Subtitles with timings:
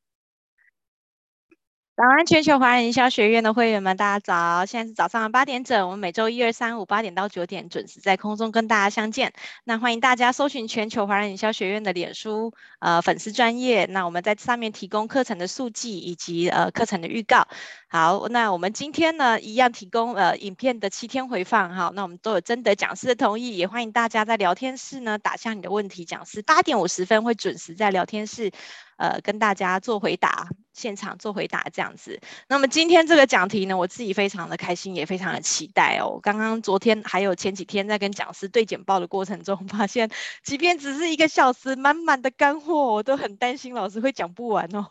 [1.96, 4.66] 早安，全球华人营销学院的会员们，大家早！
[4.66, 9.34] 现在是早上八点整，我们每周一、二、三、五八点到九点准时在空中跟大家相见。
[9.66, 17.48] 那欢迎大家搜寻全球华人营销学院的脸书呃粉丝专页，那我们在上面提供课程的速记以及呃课程的预告。
[17.90, 21.76] 好，那我们今天呢一样提供呃影片的七天回放。
[21.76, 28.52] 好，那我们都有征得讲师的同意，也欢迎大家在聊天室呢打下你的问题，讲师八点五十分会准时在聊天室。
[29.00, 32.20] 呃，跟大家做回答，现场做回答这样子。
[32.50, 36.20] 那么今天这个讲题呢，我自己非常的开心，也非常的期待哦。
[36.22, 40.12] 刚刚昨天还有前几天在跟讲师对简报的过程中，发现
[40.44, 44.86] 即便只是一个小时，满满的干货，我都很担心老师会讲不完哦。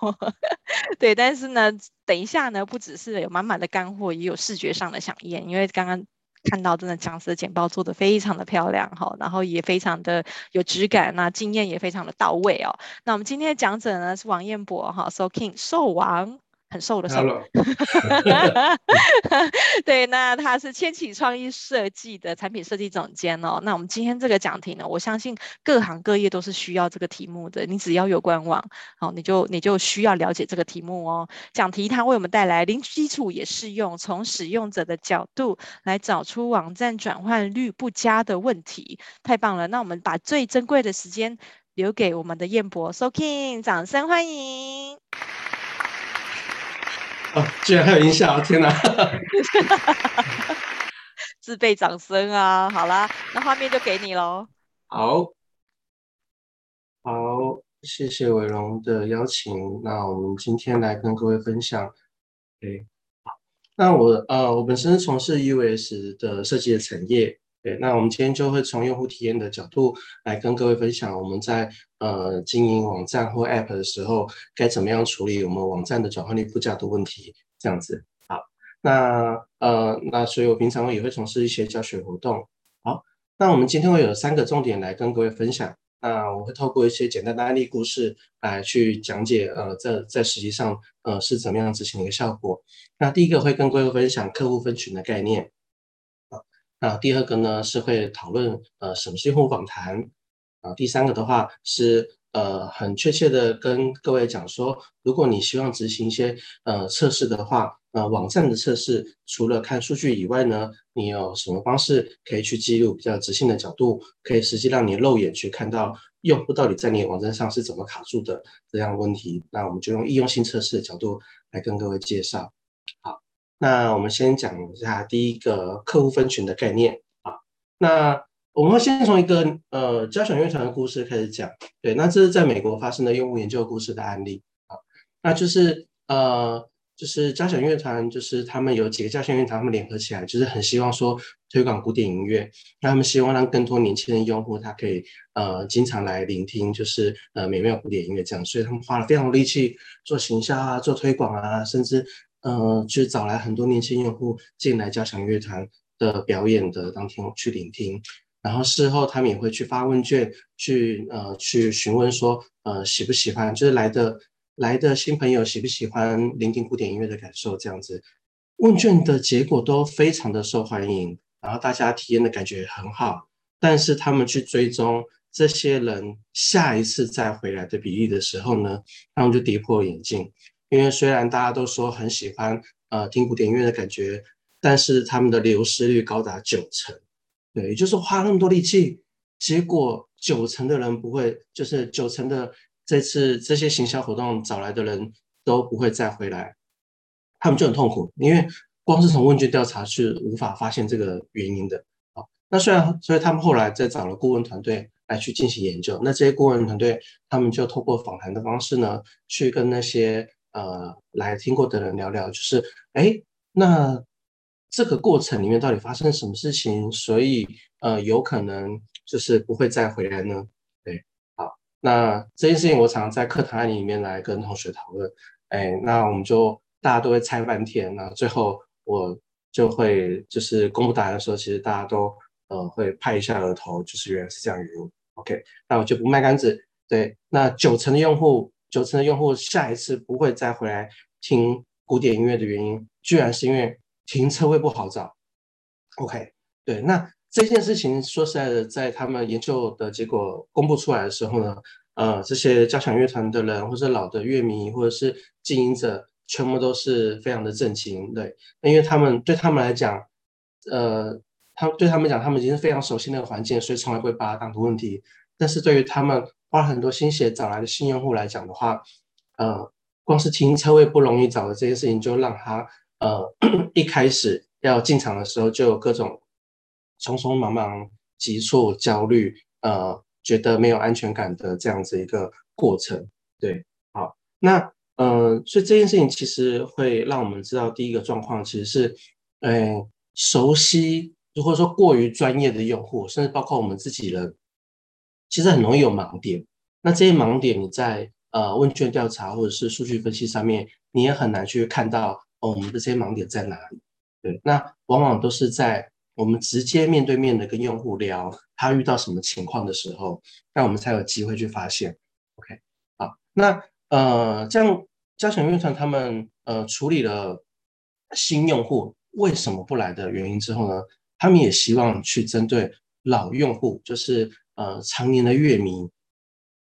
[0.98, 1.70] 对，但是呢，
[2.06, 6.06] 等一下呢，不只是有满满的干货，也有视觉上的饗宴，因为刚刚。
[6.45, 12.78] 看到真的讲师的简报做得非常的漂亮哈，然后也非常的有质感，那经验也非常的到位哦。
[13.05, 16.39] 那我们今天的讲者呢是王彦博哈，So King 兽王。
[16.70, 17.22] 很瘦的瘦.
[19.84, 23.60] 对，那他是千启创意设计的产品设计总监哦。
[23.62, 27.64] 那我们今天这个讲题呢，我相信各行各业都是需要这个题目的。
[27.66, 28.62] 你只要有官网，
[28.98, 31.28] 好，你就你就需要了解这个题目哦。
[31.52, 39.66] 讲题它为我们带来零基础也适用，从使用者的角度来找出网站转换率不佳的问题，太棒了。
[39.69, 41.38] 那我们把最珍贵的时间
[41.75, 44.98] 留给我们的燕博，So King，掌声欢迎。
[47.34, 48.41] 哦，居然还有音效！
[48.41, 48.71] 天哪，
[51.41, 52.71] 自备掌声啊！
[52.71, 54.47] 好啦，那画面就给你喽。
[54.87, 55.25] 好，
[57.03, 57.12] 好，
[57.83, 59.53] 谢谢伟龙的邀请。
[59.84, 61.93] 那我们今天来跟各位分享。
[62.61, 62.87] 对，
[63.25, 63.33] 好，
[63.77, 67.39] 那我呃，我本身从事 US 的设计的产业。
[67.61, 69.92] 对，那我们今天就会从用户体验的角度
[70.25, 78.05] 来跟各位分享，我们在呃经营网站或 App 的时候，该怎么样处理我们网站的转换率不佳的问题，这样子。
[78.28, 78.41] 好，
[78.81, 82.49] 那呃那所以我平常也会从事一些教学活动。
[82.84, 83.03] 好，
[83.38, 85.75] 那我们今天会有三个重点来跟各位分享。
[86.00, 92.62] 那我会透过一些简单的案例故事来去讲解，呃，在在实际上呃是怎么样执行的一个效果。
[93.00, 95.50] 那第一个会跟各位分享客户分群的概念。
[96.81, 100.11] 那第二个呢是会讨论呃什么是用户访谈。
[100.61, 121.21] 啊，第三个的话是呃很确切的跟各位讲说，如果你希望执行一些呃测试的话，呃网站的测试除了看数据以外呢，你有什么方式可以去记录比较直性的角度，可以实际让你肉眼去看到用户到底在你网站上是怎么卡住的这样的问题，那我们就用易用性测试的角度
[121.53, 122.53] 来跟各位介绍，
[123.00, 123.28] 好。
[123.60, 127.32] 那我们先讲一下第一个客户分群的概念啊。
[127.78, 131.50] 那我们先从一个呃交响乐团的故事开始讲。
[131.82, 134.74] 对，那这是在美国发生的用户研究故事的案例啊。
[135.22, 141.16] 那就是呃，就是交响乐团，就是他们有几个交响乐团，他们联合起来，就是很希望说
[141.50, 142.48] 推广古典音乐。
[142.80, 145.04] 那他们希望让更多年轻的用户，他可以
[145.34, 148.44] 呃经常来聆听，就是呃美妙古典音乐这样。
[148.44, 152.06] 所以他们花了非常多力气做行销啊，做推广啊，甚至。
[152.43, 155.69] 呃，去找来很多年轻用户进来交响乐团
[155.99, 158.00] 的表演的当天去聆听，
[158.43, 164.19] 然后事后他们也会去发问卷，去呃去询问说，呃喜不喜欢，就是来的
[164.54, 168.03] 来的新朋友喜不喜欢聆听古典音乐的感受这样子。
[168.59, 173.28] 问卷的结果都非常的受欢迎，然后大家体验的感觉很好，
[173.60, 178.82] 但是他们去追踪这些人下一次再回来的比例的时候呢，
[179.15, 180.32] 他们就跌破眼镜。
[180.69, 184.23] 因为虽然大家都说很喜欢呃听古典音乐的感觉，
[184.61, 186.99] 但是他们的流失率高达九成，
[187.55, 189.01] 对，也就是花那么多力气，
[189.39, 192.53] 结果九成的人不会，就是九成的
[192.84, 195.12] 这次这些行销活动找来的人
[195.45, 196.56] 都不会再回来，
[197.39, 198.47] 他们就很痛苦，因为
[198.85, 201.85] 光是从问卷调查是无法发现这个原因的。
[202.15, 212.62] 好，那虽然所以他们后来再找了顾问团队来去进行研究，那这些顾问团队他们就透过访谈的方式呢，去跟那些呃，来听过的人聊聊，就是，
[212.95, 213.12] 哎，
[213.53, 214.03] 那
[214.71, 216.91] 这个过程里面到底发生什么事情？
[216.91, 217.47] 所以，
[217.81, 220.43] 呃，有可能就是不会再回来呢？
[220.83, 221.05] 对，
[221.37, 225.11] 好，那这件事情我常常在课堂里面来跟同学讨论，
[225.49, 229.19] 哎，那我们就大家都会猜半天，那最后我
[229.53, 232.12] 就会就是公布答案的时候，其实大家都
[232.49, 234.91] 呃会拍一下额头，就是原来是这样的原因。
[235.15, 236.59] OK，那我就不卖关子，
[236.89, 238.50] 对，那九成的用户。
[238.70, 240.88] 九成的用户下一次不会再回来
[241.20, 245.15] 听古典音乐的原因，居然是因为停车位不好找。
[245.97, 246.32] OK，
[246.65, 251.56] 对，那这件事情说实在的，在他们研究的结果公布出来的时候呢，
[251.94, 260.00] 呃这些交响乐团的人，或者老的乐迷，或者是经营者，全部都是非常的震惊，对，因为他们对他们来讲，
[260.71, 261.21] 呃，
[261.55, 265.03] 他对他们讲，他们已经是非常熟悉那个环境，所以从来不会把它当成问题。
[265.37, 268.83] 但是对于他们花很多心血找来的新用户来讲的话，
[269.37, 269.71] 呃，
[270.05, 272.67] 光是停车位不容易找的这件事情，就让他
[273.00, 273.35] 呃
[273.75, 276.21] 一开始要进场的时候就有各种
[277.00, 283.06] 匆匆忙忙、急促、焦虑，呃，觉得没有安全感的这样子一个过程。
[283.39, 288.97] 对，好，那呃，所以这件事情其实会让我们知道，第一个状况其实是，
[289.41, 291.15] 呃，熟悉，
[291.45, 294.35] 或者说过于专业的用户，甚至包括我们自己人。
[295.28, 296.44] 其实很容易有盲点，
[296.80, 303.78] 那这些盲点你在呃问卷调查或者是数据分析上面，你也很难去看到哦，我们的这些盲点在哪里。
[304.22, 310.20] 对，那往往都是在我们直接面对面的跟用户聊他遇到什么情况的时候，
[310.54, 311.96] 那我们才有机会去发现。
[312.36, 312.58] OK，
[312.96, 314.82] 好，那呃这样
[315.16, 317.44] 交响乐团他们呃处理了
[318.14, 320.82] 新用户为什么不来的原因之后呢，
[321.19, 322.72] 他们也希望去针对
[323.02, 324.30] 老用户，就是。
[324.58, 325.88] 呃，常年的乐迷，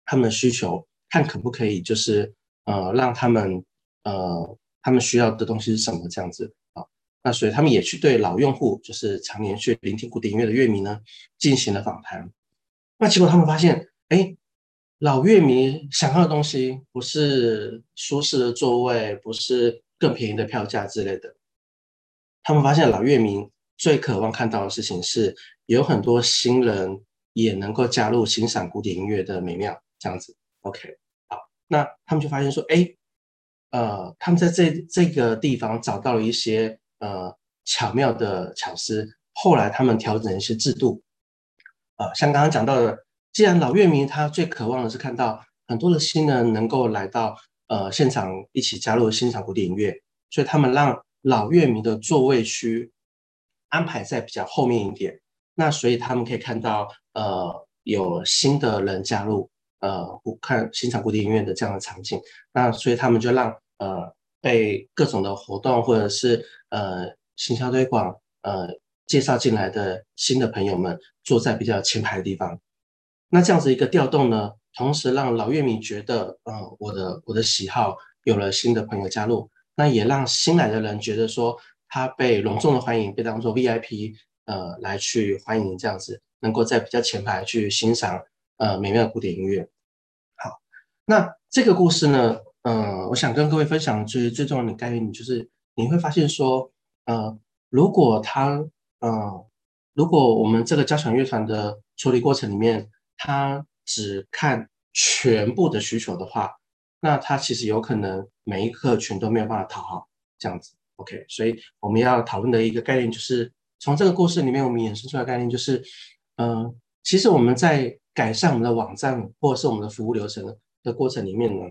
[0.05, 2.33] 他们的需求，看可不可以就是
[2.63, 3.61] 呃，让他们
[4.03, 6.85] 呃，他们需要的东西是什么这样子啊？
[7.21, 11.01] 那所以他们也去对老用户，就是常年去聆听古典音乐的乐迷呢，
[11.37, 12.31] 进行了访谈。
[12.97, 14.37] 那结果他们发现，哎，
[14.99, 21.35] 老乐迷想要的东西不是舒适的座位，不是更便宜的票价之类的。
[22.41, 25.35] 他们发现老乐迷最渴望看到的事情是，
[25.65, 27.03] 有很多新人。
[27.33, 30.97] 也能够加入欣赏古典音乐的美妙，这样子，OK，
[31.27, 31.37] 好，
[31.67, 32.95] 那他们就发现说，哎，
[33.71, 39.17] 呃，他们在这这个地方找到了一些呃巧妙的巧思。
[39.33, 41.01] 后来他们调整一些制度，
[41.95, 47.37] 呃，像刚刚讲到的，既然老乐迷他最渴望的是看到很多的新人能够来到
[47.67, 52.91] 呃现场一起加入欣赏古典音乐，所以他们让老乐迷的座位区
[53.69, 55.21] 安排在比较后面一点。
[55.55, 59.49] 那所以他们可以看到，呃，有新的人加入，
[59.79, 60.07] 呃，
[60.41, 62.19] 看欣赏古典音乐的这样的场景。
[62.53, 68.67] 那所以他们就让呃被各种的活动或者是呃行销推广呃
[69.07, 72.59] 介绍进来的新的朋友们坐在比较前排的地方。
[73.29, 84.15] 那这样子一个调动呢，同时让老乐迷觉得，呃，我的我的喜好有了新的朋友加入，那也让新来的人觉得说他被隆重的欢迎，被当做 VIP。
[84.45, 88.23] 呃，来去欢迎这样子，能够在比较前排去欣赏
[88.57, 89.69] 呃美妙的古典音乐。
[90.35, 90.61] 好，
[91.05, 96.71] 那这个故事呢，呃，我想跟各位分享最最重要的概念，就是你会发现说，
[97.05, 97.37] 呃，
[97.69, 98.63] 如果他，
[98.99, 99.47] 呃，
[99.93, 106.57] 如果我们这个交响乐团的处理过程里面，他只看全部的需求的话，
[106.99, 110.73] 那他其实有可能每一个客群都没有办法讨好这样子。
[110.97, 113.51] OK，所以我们要讨论的一个概念就是。
[113.83, 115.83] 从这个故事里面，我们衍生出来的概念就是，
[116.41, 116.73] 呃，
[117.03, 121.63] 其实我们在改善我们的网站或者是我们的服务流程的过程里面呢，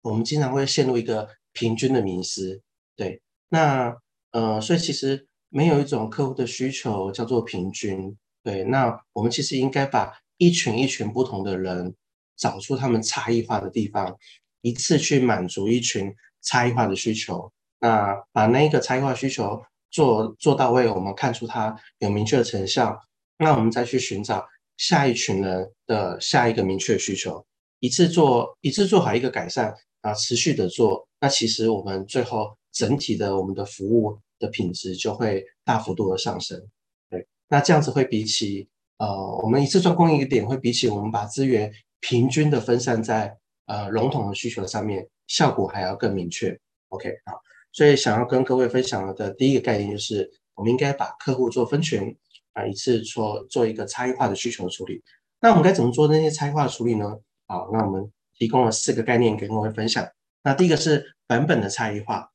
[0.00, 2.62] 我们经常会陷入一个平均的迷失。
[2.96, 3.20] 对，
[3.50, 3.94] 那
[4.30, 8.16] 呃，所以其实没有一种客户的需求叫做平均。
[8.42, 11.94] 对，那我们其实应该把一群一群不同的人
[12.36, 14.16] 找出他们差异化的地方，
[14.62, 17.52] 一次去满足一群差异化的需求。
[17.80, 19.62] 那把那个差异化需求。
[19.94, 22.98] 做做到位，我们看出它有明确的成效，
[23.38, 27.44] 那我们再去寻找下一群人的下一个明确需求，
[27.80, 36.60] 一次做一次做好一个改善啊，持续的做，那其实我们最后整体的我们的服务的品质就会大幅度的上升。
[37.10, 39.06] 对，那这样子会比起呃
[39.42, 43.36] 我们一次专攻一个点，会比起我们把资源平均的分散在
[43.66, 46.58] 呃笼统的需求上面，效果还要更明确。
[46.90, 47.40] OK，好。
[47.72, 52.16] 所以想要跟各位分享的第一个概念就是，我们应该把客户做分群
[52.54, 55.02] 啊，一次做做一个差异化的需求处理。
[55.40, 57.18] 那我们该怎么做那些差异化处理呢？
[57.46, 60.08] 好，那我们提供了四个概念给各位分享。
[60.42, 62.30] 那第一个是版本的差异化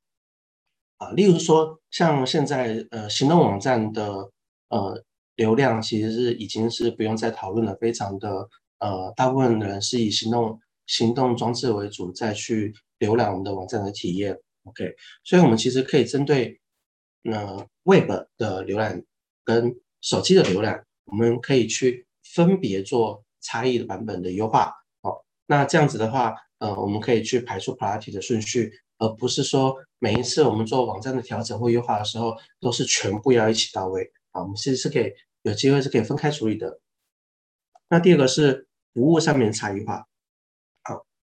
[0.97, 4.29] 啊，例如说像现在呃行动网站的
[4.69, 5.03] 呃
[5.35, 8.47] 流量其实是已经是不用再讨论了，非常的
[8.79, 14.37] 呃大部分人是以行动行动装置为主，再去浏览我们的网站的体验。
[14.63, 16.59] OK，所以我们其实可以针对
[17.23, 19.03] 呃 Web 的浏览
[19.43, 24.73] 跟手机的浏览，我们可以去分别做差异的版本的优化。
[25.01, 34.11] 好，那这样子的话，呃，我们可以去排出 priority 的顺序，而不是说每一次我们做网站的调整或优化的时候，都是全部要一起到位。
[34.31, 36.79] 好，我们其实是可以有机会是可以分开处理的。
[37.89, 40.05] 那第二个是服务上面差异化。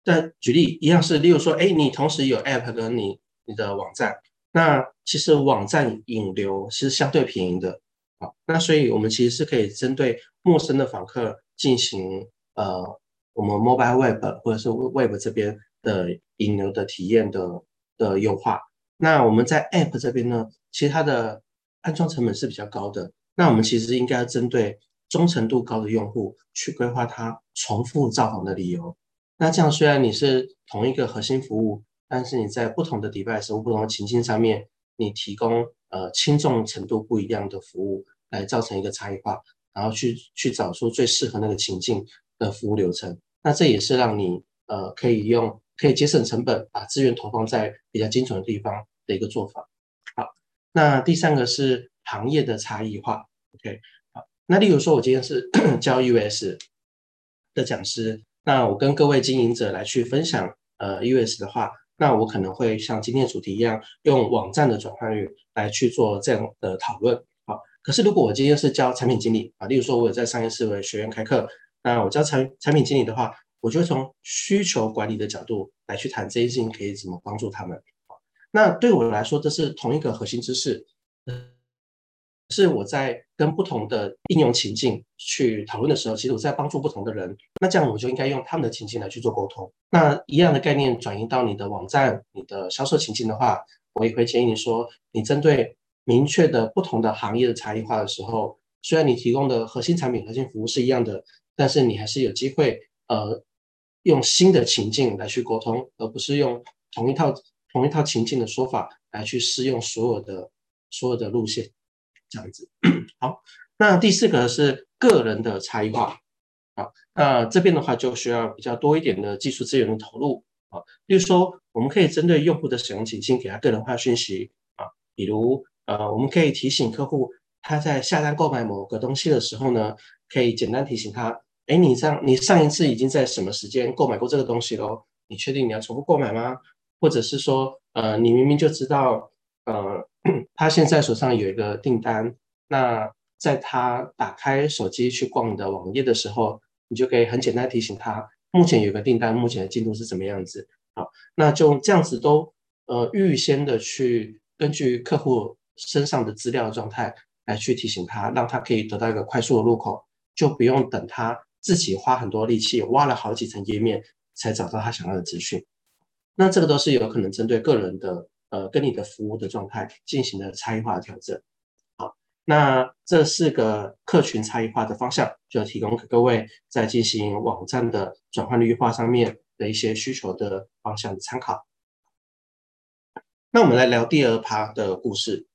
[0.03, 4.17] 再举例一样是，例如说，哎，你同时有 App 跟你你的网站，
[4.51, 7.83] 那其实网站引流是相对便宜的，
[8.21, 13.01] 好，那所以我们其实是可以针对陌生的访客进行呃，
[13.33, 17.49] 我们 Mobile Web 或者是 Web 这边的引流的体验的
[17.97, 18.61] 的优化。
[18.99, 21.43] 那我们在 App 这边呢，其实它的
[21.81, 28.95] 安装成本是比较高的，那我们其实应该要针对忠诚度高的用户去规划他重复造访的理由。
[29.39, 34.69] 那这样虽然你是同一个核心服务，但是你在不同的 device 不同的情境上面，
[35.01, 39.41] 你提供呃轻重程度不一样的服务，来造成一个差异化，
[39.73, 42.05] 然后去去找出最适合那个情境
[42.39, 43.19] 的服务流程。
[43.43, 49.69] 那这也是让你呃可以用可以节省成本，把资源投放在比较精准的地方的一个做法。
[50.15, 50.29] 好，
[50.73, 53.25] 那第三个是行业的差异化。
[53.55, 53.81] OK，
[54.13, 55.49] 好，那例如说我今天是
[55.81, 56.59] 教 US
[57.55, 58.23] 的讲师。
[58.43, 67.15] 那我跟各位经营者来去分享，呃，US 的话，那我可能会像今天的主题一样，用网站的转换率来去做这样的讨论。
[67.45, 71.47] 好，可是如果我今天是教产品经理啊，例如说我有在商业思维学院开课，
[71.83, 73.31] 那我教产产品经理的话，
[73.61, 77.79] 我就会从需求管理的角度来去谈这件事情可以怎么帮助他们。
[78.51, 80.87] 那对我来说，这是同一个核心知识。
[82.51, 87.37] 是我在跟不同的应用情境去讨论的时候，其实我在帮助不同的人。
[87.61, 89.73] 那这样我就应该用他们的情境来去做沟通。
[89.91, 93.61] 那一样的概念转移到你的网站、你的销售情境的话，
[93.95, 101.23] 我也会建议你说，你针对明确的不同的行业的差异化的时候，虽然你提供的核心产品、核心服务是一样的，
[101.55, 103.43] 但是你还是有机会呃
[104.03, 107.33] 用新的情境来去沟通，而不是用同一套
[107.73, 110.51] 同一套情境的说法来去适用所有的
[110.91, 111.71] 所有的路线。
[112.31, 112.69] 这样子，
[113.19, 113.43] 好，
[113.77, 116.19] 那第四个是个人的差异化，
[116.77, 127.31] 好，那这边的话就需要比较多一点的技术资源的投入，啊，比如说我们可以针对用户的使用情境给他个人化讯息，啊，比如呃，我们可以提醒客户
[127.63, 129.97] 他在下单购买某个东西的时候呢，
[130.29, 135.05] 可以简单提醒他，哎，你上你上一次已经在什么时间购买过这个东西喽？
[135.27, 136.57] 你确定你要重复购买吗？
[137.01, 139.33] 或者是说，呃，你明明就知道，
[139.65, 140.09] 呃。
[140.55, 142.35] 他现在手上有一个订单，
[142.69, 150.69] 那在他打开手机去逛的网页的时候，你就可以很简单提醒他，目前有个订单，目前的进度是怎么样子。
[150.95, 152.53] 好，那就这样子都
[152.87, 157.15] 呃预先的去根据客户身上的资料状态
[157.47, 164.03] 来去提醒他，让他可以得到一个快速的入口，就不用等他自己花很多力气挖了好几层页面
[164.35, 165.65] 才找到他想要的资讯。
[166.35, 168.29] 那这个都是有可能针对个人的。
[168.51, 171.41] 呃，跟你的服务的状态进行了差异化的调整。
[171.97, 181.67] 好，那这四个客群差异化的方向，就提供给各位在进行网站的转换率化上面的一些需求的方向的参考。
[183.53, 185.47] 那我们来聊第二趴的故事，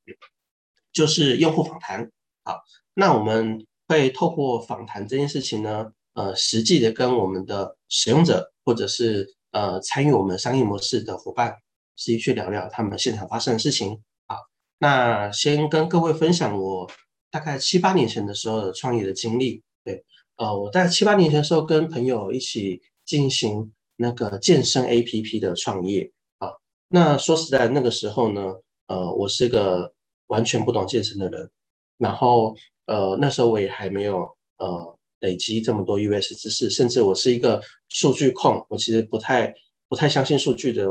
[0.92, 2.12] 就是用户访谈。
[2.44, 2.62] 好，
[2.94, 11.58] 那我们会透过访谈这件事情呢，呃，实际的跟我们的使用者或者是呃参与我们商业模式的伙伴。
[11.96, 14.02] 实际去聊聊他们现场发生的事情。
[14.28, 14.38] 好，
[14.80, 16.90] 那先跟各位分享我
[17.32, 19.64] 大概七八年前的时候的创业的经历。
[19.84, 20.04] 对，
[20.38, 26.12] 呃，我在七八年前的时候跟朋友一起进行那个健身 APP 的创业。
[26.40, 26.50] 啊，
[26.90, 28.54] 那说实在，那个时候呢，
[28.88, 29.94] 呃，我是个
[30.28, 31.50] 完全不懂健身的人，
[31.98, 32.56] 然后
[32.88, 39.54] 呃，那时候我也还没有呃累积这么多 US 知识，甚至我是一个数据控，我其实不太
[39.88, 40.86] 不太相信数据的。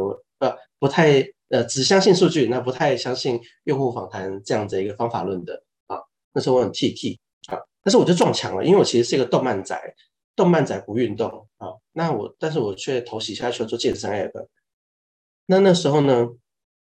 [0.78, 5.98] 不太呃，只相信数据，那不太相信用户访谈这样的一个方法论的啊。
[6.32, 9.94] 那时候我很 T T 啊，但是我就撞墙了，因为我其实是一个动漫宅，
[10.34, 11.68] 动漫宅不运动啊。
[11.92, 14.48] 那我，但是我却投洗下去做健身 App。
[15.46, 16.26] 那那时候呢，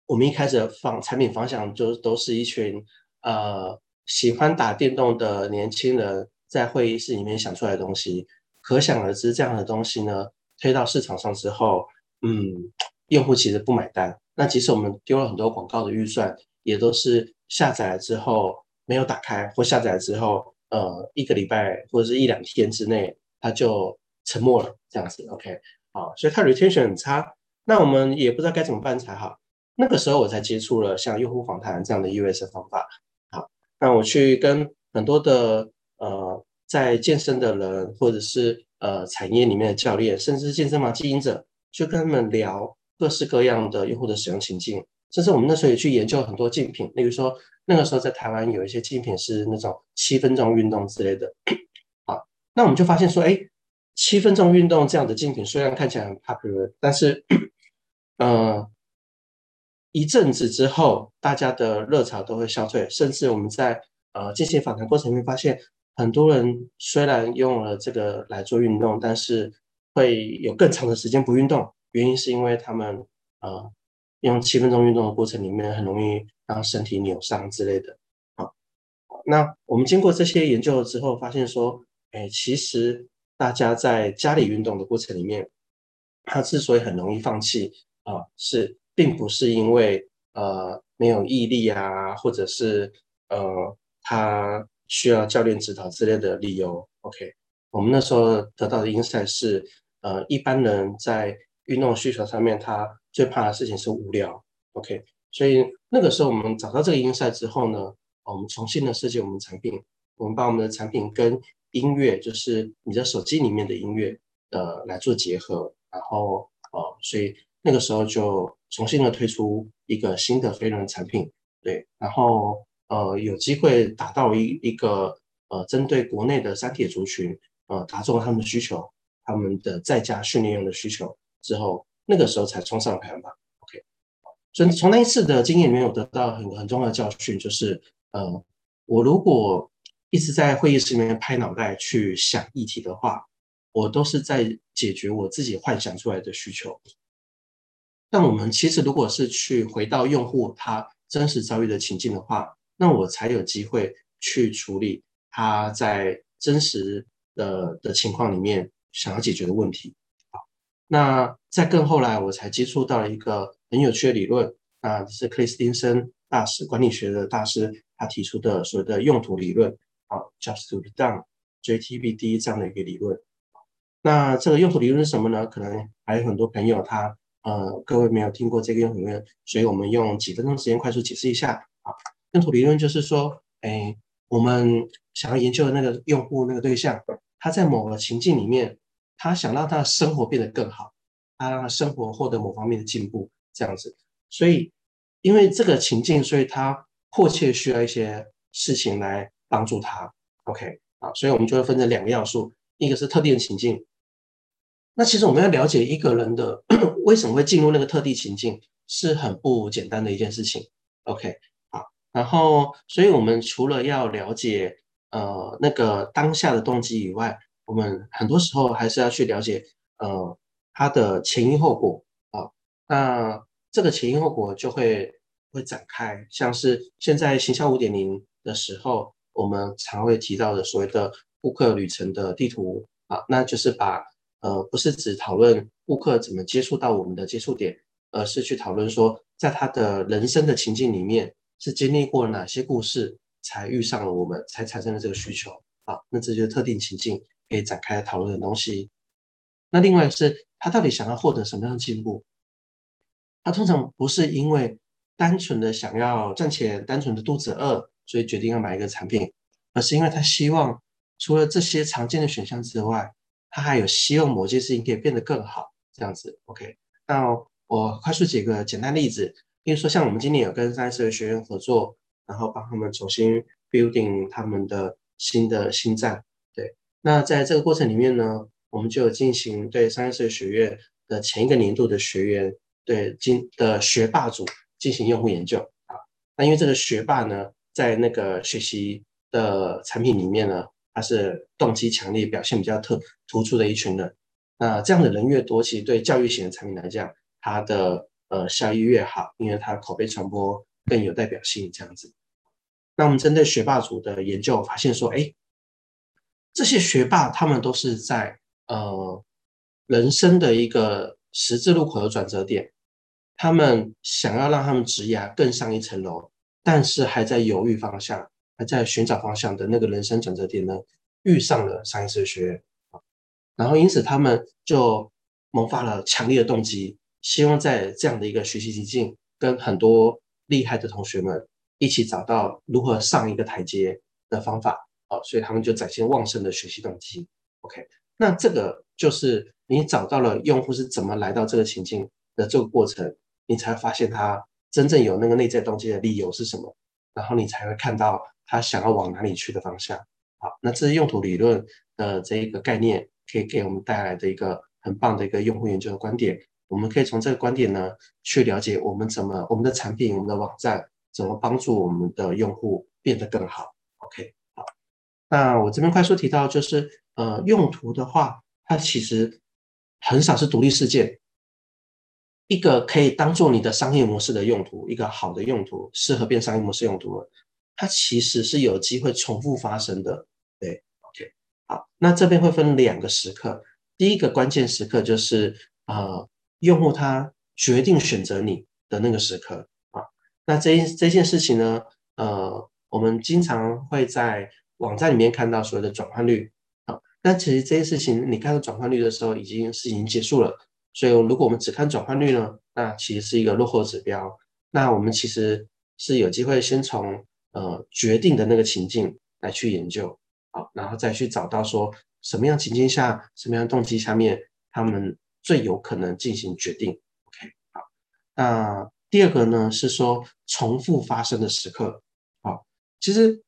[0.08, 2.84] 我们一开始的方产品方向就都是一群
[3.22, 8.27] 呃喜欢打电动的年轻人在会议室里面想出来的东西。
[8.62, 10.25] 可想而知，这样的东西呢，
[10.60, 11.86] 推到市场上之后，
[12.22, 12.74] 嗯。
[13.10, 25.60] 用户其实不买单，那即使我们丢了很多广告的预算，也都是下载了之后没有打开，或下载了之后，呃，一个礼拜或者是一两天之内，它就沉默了，这样子，OK，
[25.92, 27.34] 好，所以它 retention 很差，
[27.66, 29.38] 那我们也不知道该怎么办才好。
[29.75, 32.88] 那个时候我才接触了像用户访谈这样的 US 方法，
[33.32, 33.50] 好，
[33.80, 42.75] 那我去跟很多的呃在健身的人，或者是呃产业里面的教练，甚至健身房经营者，去跟他们聊。
[43.00, 47.34] 各式各样的用户的使用情境，甚至我们那时候也去研究很多竞品，例如说
[47.65, 51.34] 那个时候在台湾有一些竞品是那种七分钟运动之类的，
[52.06, 53.39] 好，那我们就发现说，哎，
[53.96, 57.24] 七分钟运动这样的竞品虽然看起来很 popular，但是，
[58.18, 58.70] 呃，
[59.91, 63.82] 一阵子之后，大家的热潮都会消退，甚至我们在
[64.13, 65.58] 呃进行访谈过程里面发现，
[65.96, 69.51] 很多人虽然用了这个来做运动，但是
[69.94, 73.05] 会有更长的时间不运动，原因是因为他们
[73.41, 73.72] 呃
[74.22, 77.98] 用七分钟运动的过程里面很容易让身体扭伤之类的。
[78.36, 78.55] 好，
[79.25, 83.08] 那我们经过这些研究之后，发现说，哎，其实。
[83.39, 85.50] 大家在家里运动的过程里面，
[86.25, 87.72] 他之所以很容易放弃
[88.03, 92.91] 啊、是并不是因为呃没有毅力啊，或者是
[93.29, 96.86] 呃他需要教练指导之类的理由。
[97.00, 97.34] OK，
[97.69, 99.65] 我们那时候得到的 insight 是，
[100.01, 101.34] 呃，一般人在
[101.70, 104.44] 运动需求上面，他最怕的事情是无聊。
[104.74, 109.82] OK，所以那个时候我们找到这个音赛之后呢，我们重新的设计我们产品，
[110.18, 111.40] 我们把我们的产品跟
[111.72, 125.16] 音乐就是你的手机里面的音乐，呃，来做结合，然后呃，所以那个时候就重新的推出一个新的飞轮产品，对，然后呃，有机会达到一一个
[125.50, 128.84] 呃，针对国内的三铁族群，呃，打中他们的需求，
[129.24, 131.16] 他们的在家训练用的需求。
[131.41, 133.31] 之后，那个时候才冲上排行榜。
[133.60, 133.84] OK，
[134.53, 137.81] 所以从那一次的经验里面，我得到很很重要的教训，就是
[138.12, 138.43] 呃，
[138.86, 139.72] 我如果
[140.10, 143.25] 一直在会议室里面拍脑袋去想议题的话，
[143.72, 146.79] 我都是在解决我自己幻想出来的需求。
[148.10, 157.05] 但我们其实如果是去回到用户他真实遭遇的情境的话，那我才有机会去处理他在真实
[157.36, 159.93] 的的情况里面想要解决的问题。
[160.91, 169.74] 那在更后来，我才接触到了一个很有趣的理论，啊，是克里斯汀森大师管理学的大师他提出的所谓的用途理论。
[170.08, 173.15] 啊，just to be done，JTBD 这样的一个理论。
[174.01, 175.46] 那这个用途理论是什么呢？
[175.46, 181.52] 可能还有很多朋友他呃，各位没有听过这个用途理论，所以我们用几分钟时间快速解释一下。
[181.84, 181.93] 啊，
[182.32, 183.95] 用途理论就是说，哎，
[184.30, 184.82] 我们
[185.13, 186.99] 想要研究的那个用户那个对象，
[187.38, 188.80] 他在某个情境里面，
[189.19, 190.91] 他想让他的生活变得更好，
[191.38, 193.95] 他让他生活获得某方面的进步，这样子。
[194.32, 194.73] 所以，
[195.21, 199.32] 因为这个情境，所以他迫切需要一些事情来。
[199.51, 203.84] 帮助他，OK，啊，所以我们就会分成两个要素，一个是特定情境。
[204.93, 206.63] 那其实我们要了解一个人的
[207.03, 210.69] 为什么会进入那个特定情境，是很不简单的一件事情
[211.05, 211.34] ，OK，
[211.71, 214.77] 好，然后，所以我们除了要了解
[215.10, 217.36] 呃那个当下的动机以外，
[217.69, 219.63] 我们很多时候还是要去了解
[219.99, 220.38] 呃
[220.73, 222.49] 他的前因后果啊。
[222.88, 223.39] 那
[223.71, 225.13] 这个前因后果就会
[225.51, 229.13] 会展开，像是现在行销五点零的时候。
[229.32, 234.03] 我们常会提到的所谓的顾客旅程的地图啊，那就是把
[234.41, 237.73] 呃不是只讨论顾客怎么接触到我们的接触点，
[238.12, 245.51] 而是去讨论说，在他的人生的情境里面是经历过哪些故事，才遇上了我们，才产生了这个需求
[245.86, 245.97] 啊。
[246.10, 248.90] 那这就是特定情境可以展开讨论的东西。
[249.72, 252.24] 那另外是他到底想要获得什么样的进步？
[253.44, 254.78] 他通常不是因为
[255.18, 257.90] 单纯的想要赚钱，单纯的肚子饿。
[258.06, 259.32] 所以决定要买一个产品，
[259.72, 260.82] 而是因为他希望
[261.20, 263.14] 除了这些常见的选项之外，
[263.52, 266.40] 他还有希望某件事情可以变得更好，这样子。
[266.46, 267.28] OK，那
[267.68, 269.32] 我快速举个简单例子，
[269.62, 276.26] 比如说像我们今年有跟三十位学员合作，然后帮他们重新 building 他们的新的新站。
[277.02, 284.46] 那在这个过程里面呢，我们就进行对三十岁学院的前一个年度的学员对今的学霸组
[284.78, 285.96] 进行用户研究啊。
[286.36, 294.16] 那因为这个学霸呢，在那个学习的产品里面呢，他是动机强烈、表现比较特突出的一群人。
[294.58, 297.10] 那这样的人越多，其实对教育型的产品来讲，
[297.40, 301.72] 它的呃效益越好，因为它口碑传播更有代表性。
[301.72, 302.14] 这样子。
[302.98, 305.34] 那我们针对学霸组的研究发现说，哎，
[306.54, 309.24] 这些学霸他们都是在呃
[309.88, 312.72] 人生的一个十字路口的转折点，
[313.38, 316.32] 他们想要让他们职涯更上一层楼。
[316.62, 320.76] 但是还在犹豫方向，还在寻找方向的那个人生转折点呢，
[321.24, 322.64] 遇上了商业社会学院，
[323.56, 325.10] 然后因此他们就
[325.52, 337.28] 萌发了强烈的动机，希望在这样的一个学习情境，跟很多厉害的同学们一起找到如何上一个台阶的方法，哦，所以他们就展现旺盛的学习动机。
[337.62, 337.86] OK，
[338.17, 344.45] 那这个就是你找到了用户是怎么来到这个情境的这个过程，你才发现他。
[344.72, 346.78] 真正有那个内在动机的理由是什么？
[347.15, 349.98] 然后你才会看到他想要往哪里去的方向。
[350.38, 351.65] 好，那这是用途理论
[351.98, 356.39] 的这一个概念可以给我们带来的一个很棒的一个用户研究的观点。
[356.67, 357.89] 我们可以从这个观点呢，
[358.22, 363.74] 去了解我们怎么我们的产品、我们的网站怎么帮助我们的用户变得更好。
[363.98, 364.36] OK，
[365.30, 369.42] 那我这边快速提到就是，呃，用途的话，它其实
[370.02, 371.20] 很少是独立事件。
[372.48, 377.24] 一个可以当做你的商业模式的用途，一个好的用途，适合变商业模式用途，
[377.76, 380.26] 它其实是有机会重复发生的。
[380.60, 381.32] 对，OK，
[381.68, 383.63] 好，那这边会分两个时刻，
[383.98, 386.28] 第一个关键时刻就是呃。
[386.62, 390.04] 用户他决定选择你的那个时刻啊，
[390.46, 391.84] 那这这件事情呢，
[392.18, 396.52] 呃，我们经常会在网站里面看到所谓的转换率
[396.86, 400.58] 啊，那其实这些事情你看到转换率的时候，已经是已经结束了。
[400.94, 404.38] 所以如果我们只看转换率呢，那其实是一个落后指标。
[404.72, 410.20] 那我们其实是有机会先从呃决定的那个情境来去研究，
[410.52, 414.39] 好，然后再去找到说什么样情境下，什么样动机下面
[414.72, 415.18] 他们。
[415.42, 417.82] 最有可能进行决定，OK，好。
[418.36, 422.04] 那第二个呢是说重复发生的时刻，
[422.42, 422.68] 好，
[423.00, 423.42] 其实，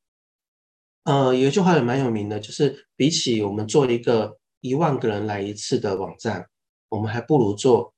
[1.04, 6.48] 呃，有一句话也蛮有名的，就是比起我们做一个一万个人来一次的网站，
[6.90, 7.94] 我们还不如做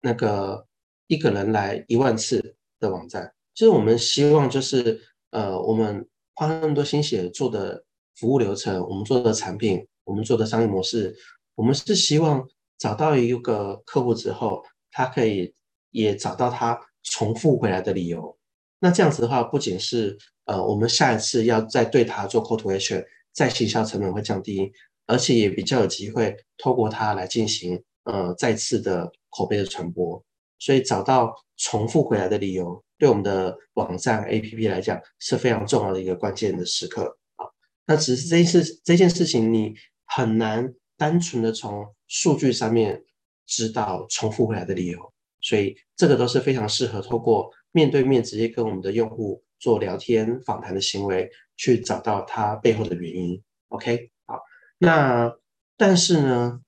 [0.00, 0.66] 那个
[1.06, 3.32] 一个人来一万次的网站。
[3.54, 7.84] 就是我们希望，就是呃，我们花那么多心血做的
[8.16, 11.14] 服务流程，我们做的产品，我们做的商业模式，
[11.54, 12.46] 我们是希望。
[12.78, 15.54] 找到一个客户之后，他可以
[15.92, 18.36] 也找到他重复回来的理由。
[18.80, 24.72] 那这样子的话，不仅是呃，我们下一次要再对他做 call to action，再行销成本会降低，
[25.06, 30.22] 而且也比较有机会透过他来进行呃再次的口碑的传播。
[30.58, 37.46] 所以找到重复回来的理由，对我们的网站 APP 来讲是非常重要的一个关键的时刻啊。
[37.86, 39.74] 那只是这件事这件事情你
[40.06, 40.74] 很难。
[40.98, 43.02] 单纯的从数据上面
[43.44, 53.40] 知道重复回来的理由，所以这个都是非常适合透过面对面直接跟我们的用户做聊天访谈的行为，去找到它背后的原因。
[53.68, 54.40] OK，好，
[54.78, 55.32] 那
[55.76, 56.60] 但是呢，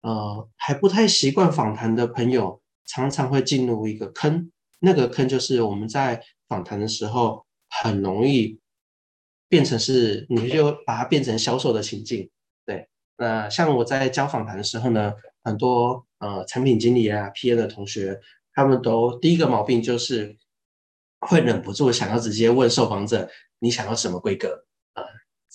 [0.00, 8.58] 呃，还不太习惯访谈的朋友，常常会进入一个坑，那个坑就是我们在访谈的时候很容易
[9.48, 12.28] 变成是，你就把它变成销售的情境。
[12.66, 18.20] 对那像我在教访谈的时候呢，很多呃产品经理啊、PM 的同学，
[18.52, 20.36] 他们都第一个毛病就是
[21.20, 23.28] 会忍不住想要直接问受访者，
[23.58, 24.48] 你想要什么规格？
[24.94, 25.02] 呃，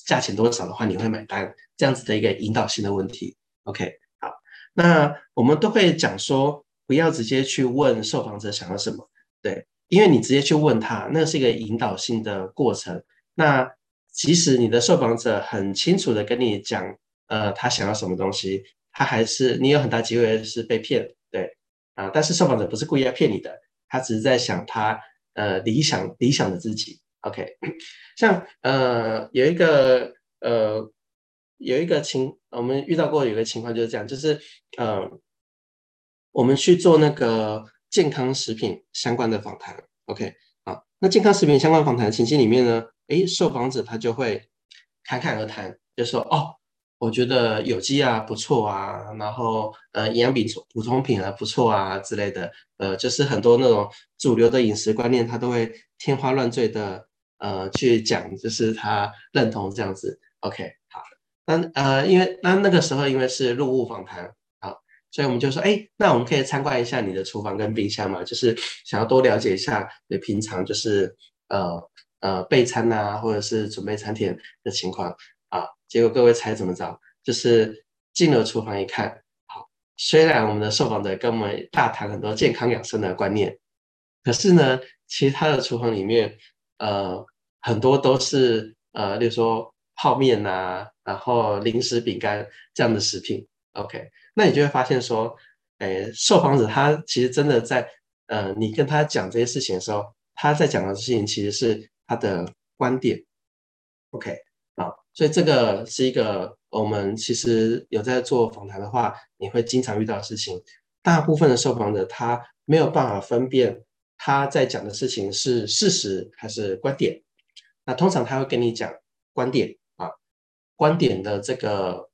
[0.06, 1.54] 价钱多少的话你会买单？
[1.75, 3.36] 这样子的一个引导性的问题。
[3.63, 4.32] OK，好，
[4.73, 9.10] 那我们都会讲说，不要直接去问受访者想要什么，
[9.41, 13.04] 对，因为你直接去问他，那是一个引导性的过程。
[13.34, 13.69] 那
[14.12, 16.95] 即使你的受访者很清楚的跟你讲。
[17.28, 21.58] 呃，他想要什么东西，他还是你有很大机会是被骗，对
[21.95, 22.12] 啊。
[22.13, 23.51] 但是受访者不是故意要骗你的，
[23.89, 24.99] 他只是在想他
[25.36, 27.00] 呃理想理想的自己。
[27.21, 27.45] OK，
[28.17, 30.91] 像呃有一个呃
[31.58, 34.39] 有一个情，我们遇到过有一个情况就是这样，就是
[34.78, 35.10] 呃
[36.32, 39.84] 我们去做那个健康食品相关的访谈。
[40.06, 40.34] OK，
[40.65, 44.50] 好，那健康食品相关访谈情境里面呢，诶，受访者他就会
[45.04, 46.56] 侃侃而谈，就说哦。
[47.06, 53.88] 我觉得有机啊不错啊，然后呃营养品补充品啊不错啊之类的，呃就是很多那种
[54.18, 60.20] 主流的饮食观念，他都会天花乱坠的呃去讲，就是他认同这样子。
[60.39, 61.04] OK，好，
[61.46, 71.15] 那呃因为那那个时候因为是录物访谈，好，所以我们就说，哎，那我们可以参观一下你的厨房跟冰箱嘛，就是想要多了解一下你平常就是
[71.50, 71.80] 呃
[72.22, 75.15] 呃备餐啊或者是准备餐点的情况。
[75.95, 76.99] 结果各位猜怎么着？
[77.23, 83.58] 就是进了厨房一看，好，虽然我们的受访者跟我们大谈很多健康养生的观念，
[84.21, 84.77] 可是呢，
[85.08, 86.38] 其他的厨房里面，
[86.79, 87.25] 呃，
[87.62, 93.47] 很多都是呃，例如说泡面呐、然后零食、饼干这样的食品。
[93.71, 95.34] OK，那你就会发现说，
[95.77, 97.89] 诶，受访者他其实真的在，
[98.27, 100.03] 呃，你跟他讲这些事情的时候，
[100.34, 103.23] 他在讲的事情其实是他的观点。
[104.10, 104.36] OK。
[105.15, 110.62] 所以这个是一个我们其实有在做访谈的话，你会经常遇到的事情。
[111.01, 113.84] 大部分的受访者他没有办法分辨
[114.17, 117.21] 他在讲的事情是事实还是观点。
[117.86, 118.91] 那通常他会跟你讲
[119.34, 120.10] 观点啊，
[120.75, 122.10] 观点的这个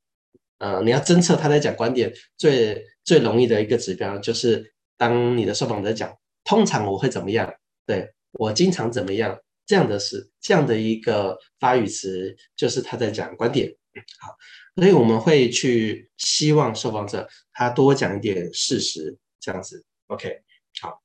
[0.60, 7.52] 呃，你要侦测他在讲观点最最容易的一个指标就是，当你的受访者讲，通常我会怎么样？
[7.88, 9.40] 对，我经常怎么样？
[9.72, 13.74] 这样的是这样的一个发语词，就是他在讲观点。
[14.20, 14.36] 好，
[14.76, 19.86] 所以我们会去希望受访者他多讲一点事实，这样子。
[20.08, 20.42] OK，
[20.82, 21.02] 好，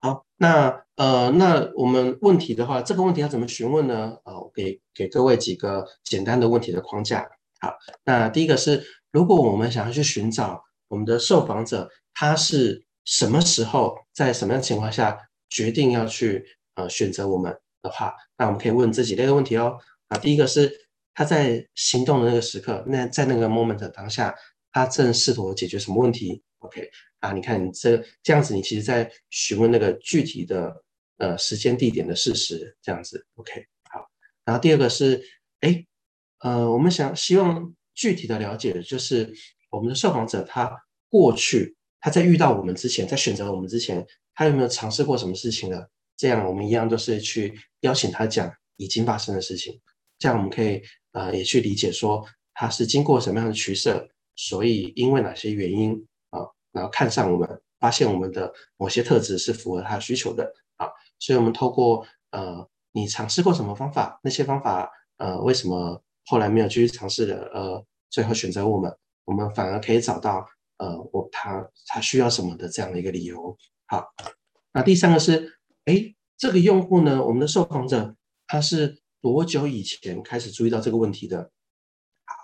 [0.00, 4.16] 好，那呃，那我们问题的话，这个问题要怎么询问呢？
[4.22, 7.28] 啊、给给各位几个简单的问题的框架。
[7.60, 19.78] 好，那第一个是，如果我们想要去寻找我们的受访者，他是什么时候在什么样情况下决定要去呃选择我们的话，那我们可以问这几类的问题哦。
[20.08, 20.88] 啊，第一个是。
[21.12, 24.34] 他在行动的那个时刻，那在那个 moment 当下，
[24.72, 30.82] 他正试图解决什么问题？OK 啊，你看你这这样子，你其实在询问那个具体的
[31.18, 34.08] 呃时间地点的事实，这样子 OK 好。
[34.44, 35.20] 然后第二个是，
[35.60, 35.84] 哎，
[36.38, 39.30] 呃，我们想希望具体的了解，就是
[39.68, 40.74] 我们的受访者他
[41.10, 45.84] 过去他在遇到我们之前，在选择我们之前，他有没有尝试过什么事情呢？
[46.20, 49.80] 这样我们一样都是去邀请他讲已经发生的事情，
[50.18, 50.82] 这样我们可以。
[51.12, 55.90] 呃，也去理解说他是经过什么样的取舍，所以因为哪些原因
[56.30, 56.38] 啊，
[56.70, 60.44] 然后看上我们，发现我们的某些特质是符合他需求的
[60.76, 60.86] 啊，
[61.18, 73.58] 所以我们透过呃，你尝试过什么方法，那些方法呃，为什么后来没有继续尝试的，呃，最后选择我们，我们反而可以找到呃，我他他需要什么的这样的一个理由。
[73.86, 74.06] 好，
[74.72, 78.16] 那第三个是，哎，这个用户呢，我们的受访者
[78.46, 79.00] 他是。
[79.22, 81.50] 多久以前开始注意到这个问题的？
[82.24, 82.34] 好，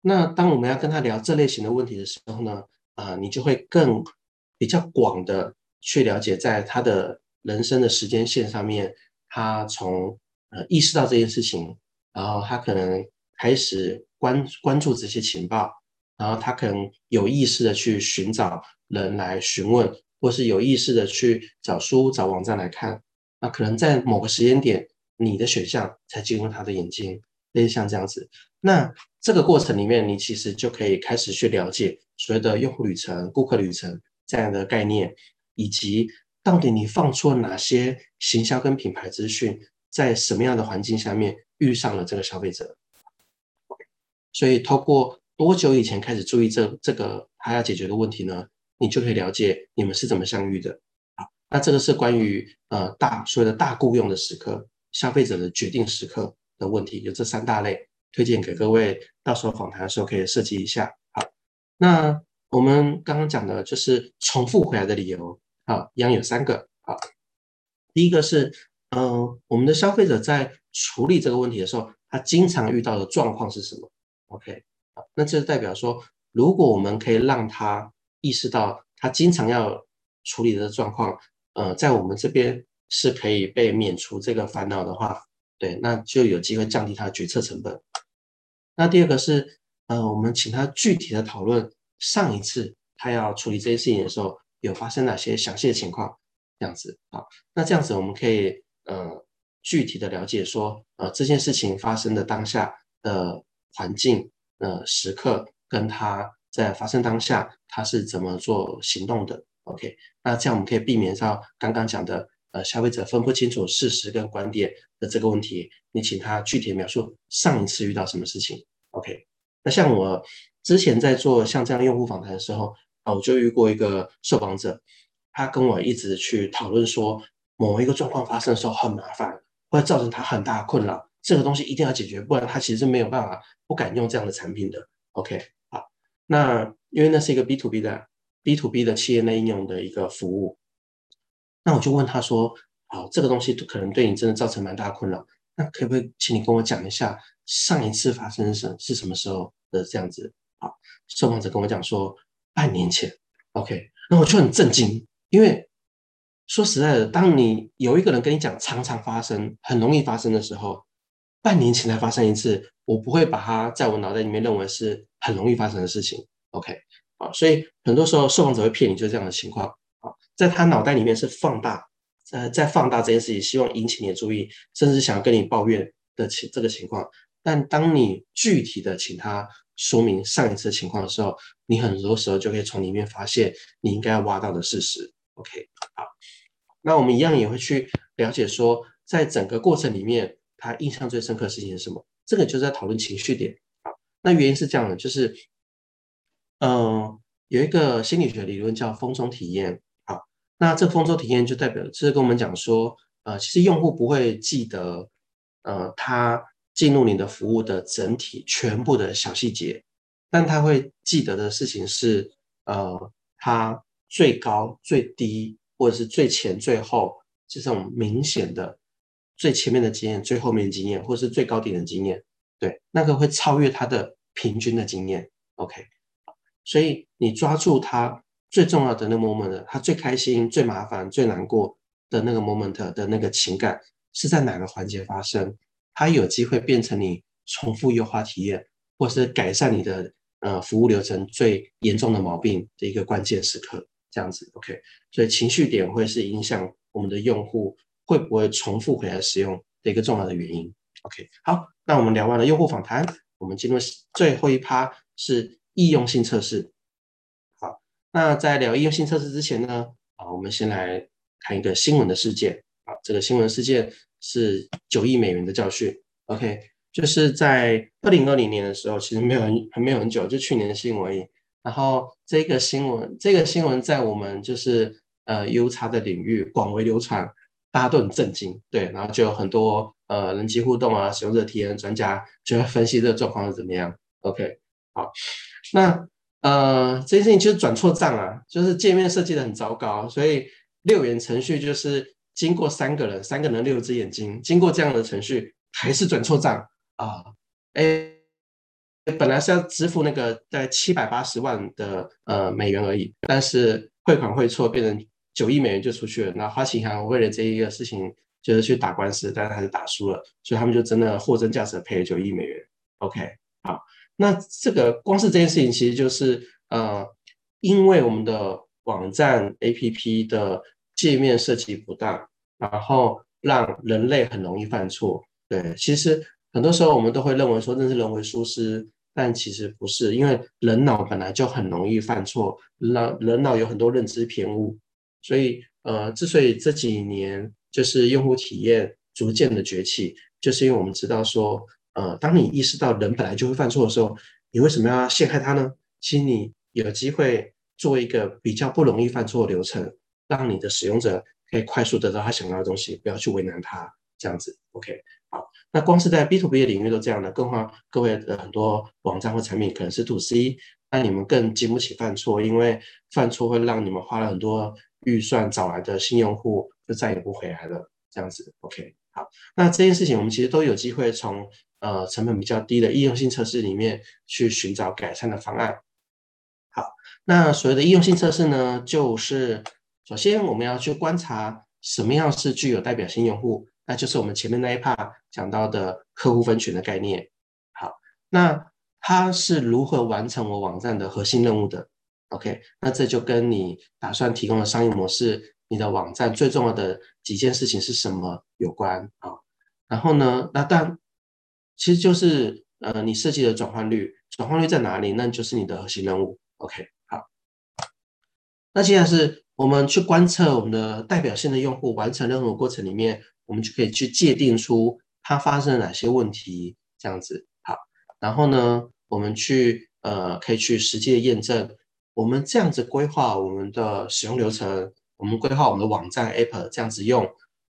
[0.00, 2.64] 那当我们要跟他聊这类型的问题的时候呢，
[2.96, 4.02] 啊、你就会更
[4.58, 8.92] 比较广的去了解，在他的人生的时间线上面，
[9.28, 10.18] 他从
[10.50, 11.78] 呃意识到这件事情，
[12.12, 13.00] 然后他可能
[13.36, 15.70] 开始关关注这些情报，
[16.16, 19.88] 然后他可能有意识的去寻找人来询问，
[20.20, 23.02] 或是有意识的去找书、找网站来看，
[23.40, 24.88] 那可能在某个时间点。
[25.20, 28.30] 你的选项才进入他的眼睛，类似像这样子。
[28.60, 28.88] 那
[29.20, 35.12] 这个过程里面，你其实就可以开始去了解所谓的用户旅程、顾客旅程这样的概念，
[35.56, 36.06] 以及
[36.40, 39.58] 到底你放出了哪些行销跟品牌资讯，
[39.90, 42.76] 在什么样的环境下面遇上了这个消费者。
[44.32, 48.46] 所以，透过多久以前开始注意这这个他要解决的问题呢？
[48.78, 50.80] 你就可以了解你们是怎么相遇的。
[51.16, 54.68] 好，那这个是关于呃大所谓的大雇佣的时刻。
[54.90, 57.78] 消费者的决定时刻的问题，有这三大类，
[58.10, 60.90] 推荐给各位，到时候访谈的时候可以设计一下。
[61.12, 61.22] 好，
[61.76, 66.66] 那我们刚刚讲的就是重复回来的理由，好，一样有三个。
[66.80, 66.96] 好，
[67.92, 68.50] 第一个是，
[68.90, 73.90] 嗯、呃，我们的消费者在处理这个问题的时候，他经常遇到的状况是什么
[74.28, 74.64] ？OK，
[74.94, 77.92] 好，那这代表说，如果我们可以让他
[78.28, 79.86] 意识到他经常要
[80.24, 81.18] 处理的状况，
[81.54, 82.64] 呃，在我们这边。
[82.90, 85.22] 是可以被免除这个烦恼的话，
[85.58, 87.78] 对，那就有机会降低他的决策成本。
[88.76, 96.18] 那第二个是，呃，我们请他具体的讨论上一次他要处理这些事情的时候，有发生哪些详细的情况，
[96.58, 97.22] 这样子啊。
[97.52, 98.54] 那这样子我们可以
[98.86, 99.22] 呃
[99.60, 109.44] 具体的了解说，呃这件事情发生的当下的环境呃时刻，跟他在发生当下他是怎么做行动的。
[109.64, 112.28] OK，那这样我们可以避免到刚刚讲的。
[112.50, 118.64] 呃，消费者分不清楚事实跟观点的这个问题，你请他具体描述上一次遇到什么事情。
[118.92, 119.26] OK，
[119.62, 120.24] 那像我
[120.62, 124.80] 之前在做像这样用户访谈的时候，啊，我就遇过一个受访者，
[125.30, 127.22] 他跟我一直去讨论说，
[127.56, 134.88] 某一个状况发生的时候很麻烦，会造成他很大的困扰，这个东西一定要解决，不然他其实是没有办法不敢用这样的产品的。
[135.12, 135.38] OK，
[136.28, 138.06] 那因为那是一个 B to B 的
[138.44, 140.56] B to B 的企业内应用的一个服务。
[141.64, 142.54] 那我就问他说
[142.86, 152.14] ：“好，这个东西可能对你真的造成蛮大困扰，那可不可以请你跟我讲一下上一次发生什是什么时候的这样子？”好，受访者跟我讲说
[152.54, 153.12] 半年前。
[153.52, 155.68] OK，那我就很震惊，因为
[156.46, 160.84] 说实在的，当你有一个人跟你讲常常发生、很容易发生的时候，
[161.42, 166.26] 半年前才发生一次，我不会把它在我脑袋里面认为是很容易发生的事情。
[166.52, 166.74] OK，
[167.18, 169.66] 啊，所以很多时候受访者会骗你，就是这样的情况
[170.00, 170.10] 啊。
[170.34, 171.84] 在他脑袋里面是放大，
[172.32, 177.06] 呃，在放大这件事情，希望引起你的注意，甚至想要跟你抱怨的情这个情况。
[177.42, 179.46] 但当你具体的请他
[179.76, 185.12] 说明上一次情况的时候，你很多时候就可以从里面发现你应该要挖到的事实。
[185.34, 186.04] OK，好，
[186.80, 192.06] 那我们一样也会去了解说，在整个过程里面，他印象最深刻的事情是什么？
[192.28, 193.56] 这个就是在讨论情绪点。
[193.82, 195.34] 好，那原因是这样的，就是，
[196.58, 199.80] 嗯、呃，有一个心理学理论叫风中体验。
[200.04, 200.20] 啊
[200.58, 205.08] 那这个风中体验就代表，就是跟我们讲说，呃，其实用户不会记得，
[205.62, 209.82] 呃，他进入你的服务的整体全部的小细节，
[210.30, 212.30] 但他会记得的事情是，
[212.64, 218.78] 呃，他最高、最低，或者是最前、最后，这种明显的
[219.38, 222.22] 最前面的经验、最后面的经验，或是最高点的经验，
[222.58, 225.30] 对，那个会超越他的平均的经验。
[225.54, 225.86] OK，
[226.64, 231.78] 所以你抓住他最重要的那 moment，他最开心、最麻烦、最难过
[232.10, 233.80] 的那个 moment 的那个情感
[234.12, 235.56] 是在哪个环节发生？
[235.94, 238.66] 它有机会变成你重复优化体验，
[238.98, 244.80] 或是改善你的呃服务流程最严重的毛病的一个关键时刻，这样子，OK。
[245.10, 247.76] 所以情绪点会是影响我们的用户
[248.08, 251.28] 会不会重复回来使用的一个重要的原因，OK。
[251.44, 253.06] 好，那我们聊完了用户访谈，
[253.38, 253.78] 我们进入
[254.14, 256.72] 最后一趴是易用性测试。
[257.60, 261.06] 好，那在聊易用性测试之前呢，啊，我们先来
[261.38, 262.64] 看一个新闻的事件。
[262.84, 263.92] 啊，这个新闻事件。
[264.20, 266.58] 是九亿美元的教训，OK，
[266.92, 269.40] 就是在二零二零年的时候，其实没有
[269.70, 271.24] 很没有很久，就去年的新闻而已。
[271.62, 277.30] 然后这个新闻，这个新闻在我们就是呃 UX 的领域广为流传，
[277.70, 284.58] 大家都很震惊，对，然后就有很多呃人机互动啊、使用者体验专家就会分析这个状况是怎么样，OK，
[284.94, 285.10] 好，
[285.72, 286.06] 那
[286.42, 290.46] 呃这件事情就是转错账啊，就是界面设计的很糟糕，所以
[290.82, 292.14] 六元程序就是。
[292.38, 297.24] 经过三个人，三个人六只眼睛，经过这样的程序，还是转错账啊！
[297.72, 298.12] 哎，
[299.18, 305.04] 本来是要支付那个在七百八十万的呃美元而已，但是汇款汇错，变成
[305.38, 306.32] 九亿美元就出去了。
[306.34, 312.58] 那花旗银行为了这一个事情，就是去打官司，但是还是打输了，所以他们就真的货真价实赔了九亿美元。
[312.98, 313.20] OK，
[313.62, 313.80] 好，
[314.16, 317.06] 那这个光是这件事情，其实就是呃，
[317.60, 320.60] 因为我们的网站 APP 的。
[320.98, 325.22] 界面设计不当，然后让人类很容易犯错。
[325.48, 326.20] 对，其实
[326.52, 334.76] 很多时候我们都会认为说那是人为疏失，但其实不是，因为人脑本来就很容易犯错，人脑人脑有很多认知偏误，
[335.22, 344.16] 所以呃，之所以这几年就是用户体验逐渐的崛起，就是因为我们知道说，呃，当你意识到人本来就会犯错的时候，
[344.50, 345.72] 你为什么要陷害他呢？
[346.00, 349.92] 其实你有机会做一个比较不容易犯错的流程。
[350.28, 355.42] 让你的使用者可以快速得到他想要的东西，不要去为难他，这样子，OK，好。
[355.72, 360.58] 那光是在 B to B 的领域都这样的，更何况各位的很多网站或产品可能是 To C，
[360.90, 362.78] 那你们更经不起犯错，因为
[363.10, 364.74] 犯错会让你们花了很多
[365.06, 369.28] 预算找来的新用户就再也不回来了，这样子，OK，好。
[369.56, 371.48] 那这件事情我们其实都有机会从
[371.80, 375.78] 呃成本比较低的易用性测试里面去寻找改善的方案。
[376.70, 376.88] 好，
[377.24, 379.62] 那所谓的易用性测试呢，就是。
[380.04, 387.28] 首先，我们要去观察什么样是具有代表性用户，那就是我们前面那一 part 讲到的客户分群的概念。
[387.72, 387.92] 好，
[388.30, 391.90] 那它是如何完成我网站的核心任务的
[392.28, 399.30] ？OK，那这就跟你打算提供的商业模式，你的网站最重要的几件事情是什么有关啊？
[399.86, 400.98] 然后呢，那当然
[401.76, 405.12] 其实就是呃，你设计的转换率，转换率在哪里？
[405.12, 406.38] 那就是你的核心任务。
[406.58, 407.28] OK，好，
[408.72, 409.44] 那现在是。
[409.58, 417.74] 我们去观测我们的代表性的用户完成任务过程里面，我们就可以去界定出它发生了哪些问题，这样子好。
[418.20, 421.68] 然后呢，我们去呃可以去实际的验证，
[422.18, 427.24] 我们这样子规划我们的使用流程，我们规划我们的网站 App 这样子用，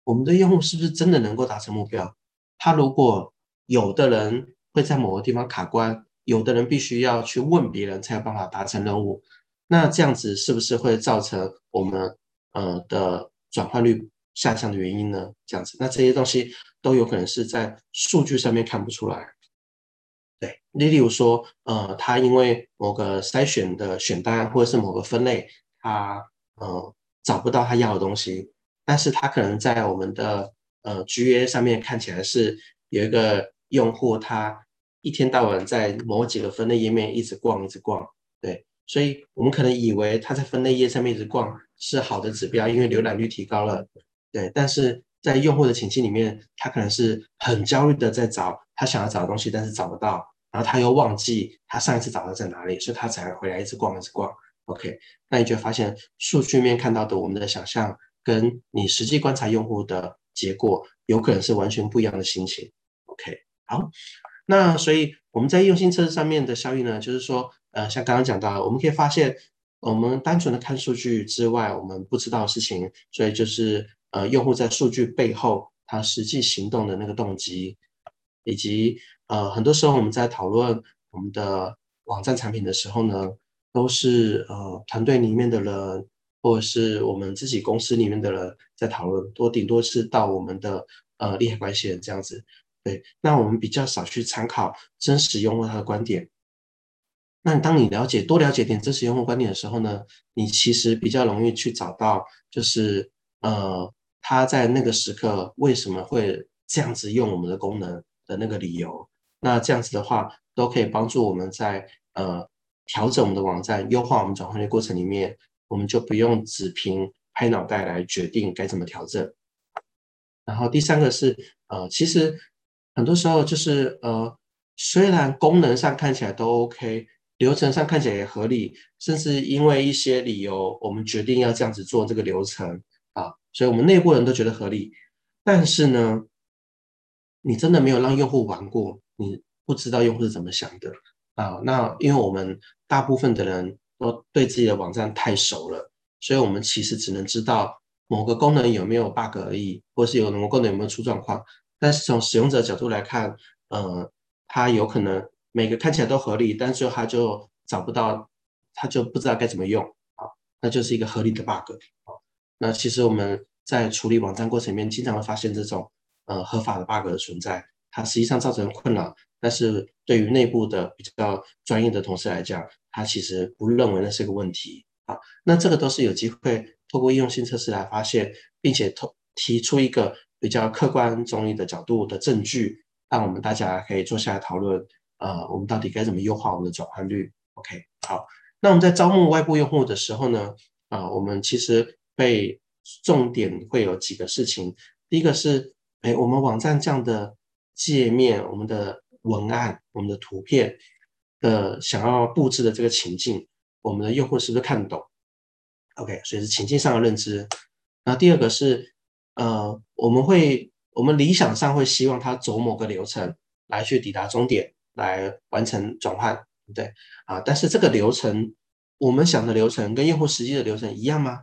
[0.05, 2.15] 我们的用户是不是真的能够达成目标？
[2.57, 3.35] 他如果
[3.67, 9.21] 有的人会在某个地方卡关，有的人必须要去问别人才有办法达成任务。
[9.67, 12.17] 那这样子是不是会造成我们
[12.53, 15.33] 呃的转换率下降的原因呢？
[15.45, 19.27] 这样子，那这些东西都有可能是在数据上面看不出来。
[20.38, 25.49] 对，例例如说，呃，他因为某个筛选的选单或者是某个分类，
[25.81, 26.22] 他
[26.57, 28.51] 呃找不到他要的东西，
[28.85, 32.59] 但是他可能在我们的呃 GA 上面看起来是
[32.90, 34.67] 有一个用户，他
[35.00, 38.06] 一天到晚在某几个分类页面一直逛，一直逛，
[38.40, 38.65] 对。
[38.88, 43.85] 所以我们可能以为他在分类页上面一直逛是好的指标，因为浏览率提高了，
[44.31, 44.50] 对。
[44.54, 54.33] 但是在用户的情境里面，他可能是很焦虑的在找他想要找的东西，但是找不到，然后他又忘记他上一次找的在哪里，所以他才回来一直逛一直逛。
[54.66, 54.96] OK，
[55.29, 62.70] 那你就发现数据面看到的我们的想象，跟你实际观察用户的结果，有可能是完全不一样的心情。
[63.06, 63.90] OK，好，
[64.46, 67.50] 那所以我们在用性测试上面的效益呢，就是说。
[67.72, 69.37] 呃，像刚刚讲到，我们可以发现，
[69.81, 77.77] 我们单纯的看数据之外，我们不知道的事情，所以就是呃，用户在数据背后他实际行动的那个动机。
[78.47, 83.29] 以及呃很多时候我们在讨论我们的网站产品的时候呢，
[83.73, 86.07] 都是呃团队里面的人
[86.40, 90.87] 或者是我们自己公司里面的人在讨论，多顶多是到我们的
[91.19, 92.44] 呃利害关系人这样子。
[92.85, 96.31] 对，那我们比较少去参考真实用户他的观点。
[97.42, 109.08] 那当你了解多了解点真实用户观点的时候呢，你其实比较容易去找到，就是呃他在那个时刻为什么会这样子用我们的功能的那个理由。
[109.40, 112.48] 那这样子的话，都可以帮助我们在呃
[112.87, 115.37] 调整我们的网站、优化我们转换率过程里面，
[115.68, 119.33] 我们就不用只凭拍脑袋来决定该怎么调整。
[120.44, 121.37] 然后第三个是
[121.68, 122.38] 呃，其实。
[122.98, 124.38] 很多时候就是呃，
[124.74, 127.06] 虽然功能上看起来都 OK，
[127.37, 132.81] 流程上看起来也合理，甚至因为一些理由，我们决定要这样子做这个流程
[133.12, 134.90] 啊，所以我们内部人都觉得合理。
[135.44, 136.22] 但是呢，
[137.49, 140.92] 你真的没有让用户玩过，你不知道用户是怎么想的
[141.37, 141.61] 啊。
[141.63, 145.88] 那因为我们大部分的人都对自己的网站太熟了，
[146.19, 151.40] 所以我们其实只能知道某个功能有没有 bug 而已，或是有某个功能有没有出状况。
[151.79, 153.37] 但是从使用者角度来看，
[153.69, 154.11] 呃，
[154.49, 158.29] 他有可能每个看起来都合理，但最后他就找不到，
[158.75, 159.85] 他就不知道该怎么用
[160.17, 160.27] 啊，
[160.61, 162.11] 那就是一个合理的 bug 啊。
[162.59, 165.88] 那其实我们在处理网站过程里面，经常会发现这种
[166.27, 172.62] 呃合法的 bug 的存在，它实际上造成困扰，但是对于内部的比较专业的同事来讲，
[172.92, 175.16] 他其实不认为那是个问题啊。
[175.44, 180.14] 那这个都是有机会透过应用性测试来发现，并且透提出一个。
[180.38, 184.87] 比较客观中立的角度的证据，让我们大家可以坐下来讨论。
[185.16, 188.27] 呃，我们到底该怎么优化我们的转换率？OK，好。
[188.60, 190.54] 那我们在招募外部用户的时候呢，
[190.90, 192.60] 啊、我们其实被
[193.02, 194.77] 重点会有几个事情。
[195.08, 195.74] 第一个是，
[196.07, 197.37] 哎，我们网站这样的
[197.75, 200.77] 界面、我们的文案、我们的图片
[201.40, 203.48] 的想要布置的这个情境，
[203.83, 205.02] 我们的用户是不是看得懂
[205.96, 207.48] ？OK，所以是情境上的认知。
[208.04, 208.94] 那第二个是。
[209.35, 213.37] 呃，我们会，我们理想上会希望他走某个流程
[213.67, 216.90] 来去抵达终点，来完成转换，对不对？
[217.27, 218.54] 啊，但是这个流程，
[218.96, 221.42] 我们想的流程跟用户实际的流程一样吗？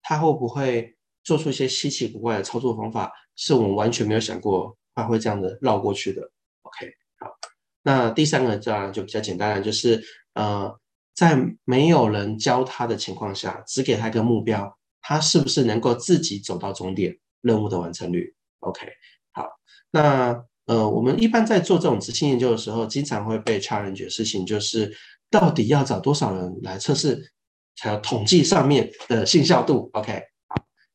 [0.00, 0.93] 他会不会
[1.24, 6.20] 做出一些稀奇古怪的操作方法，是我们完全没有想过它会这样的绕过去的
[6.62, 6.86] ？OK，
[7.18, 7.26] 好，
[7.82, 10.00] 那第三个这样就比较简单了，就是
[10.34, 10.72] 呃，
[11.14, 17.18] 在没有人教他的情况下，只给他一个目标，他是不是能够自己走到终点？
[17.40, 18.86] 任务的完成率，OK，
[19.32, 19.46] 好，
[19.90, 24.90] 那呃，我们一般在做这种质性研究的时候，经常会被 challenge 的事情就是，
[25.30, 27.34] 到底要找多少人来测试，
[27.76, 30.18] 才有统计上面的信效度，OK，好，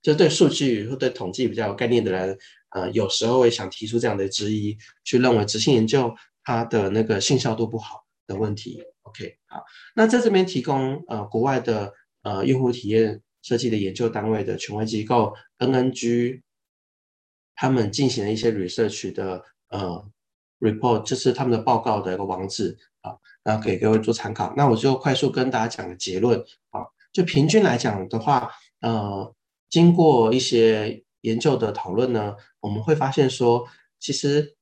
[0.02, 2.38] 就对数据或对统计比较有概念的人，
[2.70, 9.64] 呃，有时候会想提出这样的质疑，去认为质性研究它的那个信效度不好的问题，OK，好，
[9.95, 11.93] 那在这边提供呃国外的
[12.24, 13.22] 呃用户体验。
[13.41, 16.41] 设计的研究单位的权威机构 NNG，
[17.56, 20.06] 他们进行了一些 research 的呃
[20.60, 24.54] report，就是他们的报告的一个网址啊，然后给各位做参考。
[24.58, 26.38] 那我就快速跟大家讲个结论
[26.72, 26.84] 啊，
[27.14, 29.34] 就平均来讲的话，呃，
[29.70, 33.67] 经过一些研究的讨论呢，我们会发现说，
[33.99, 34.55] 其实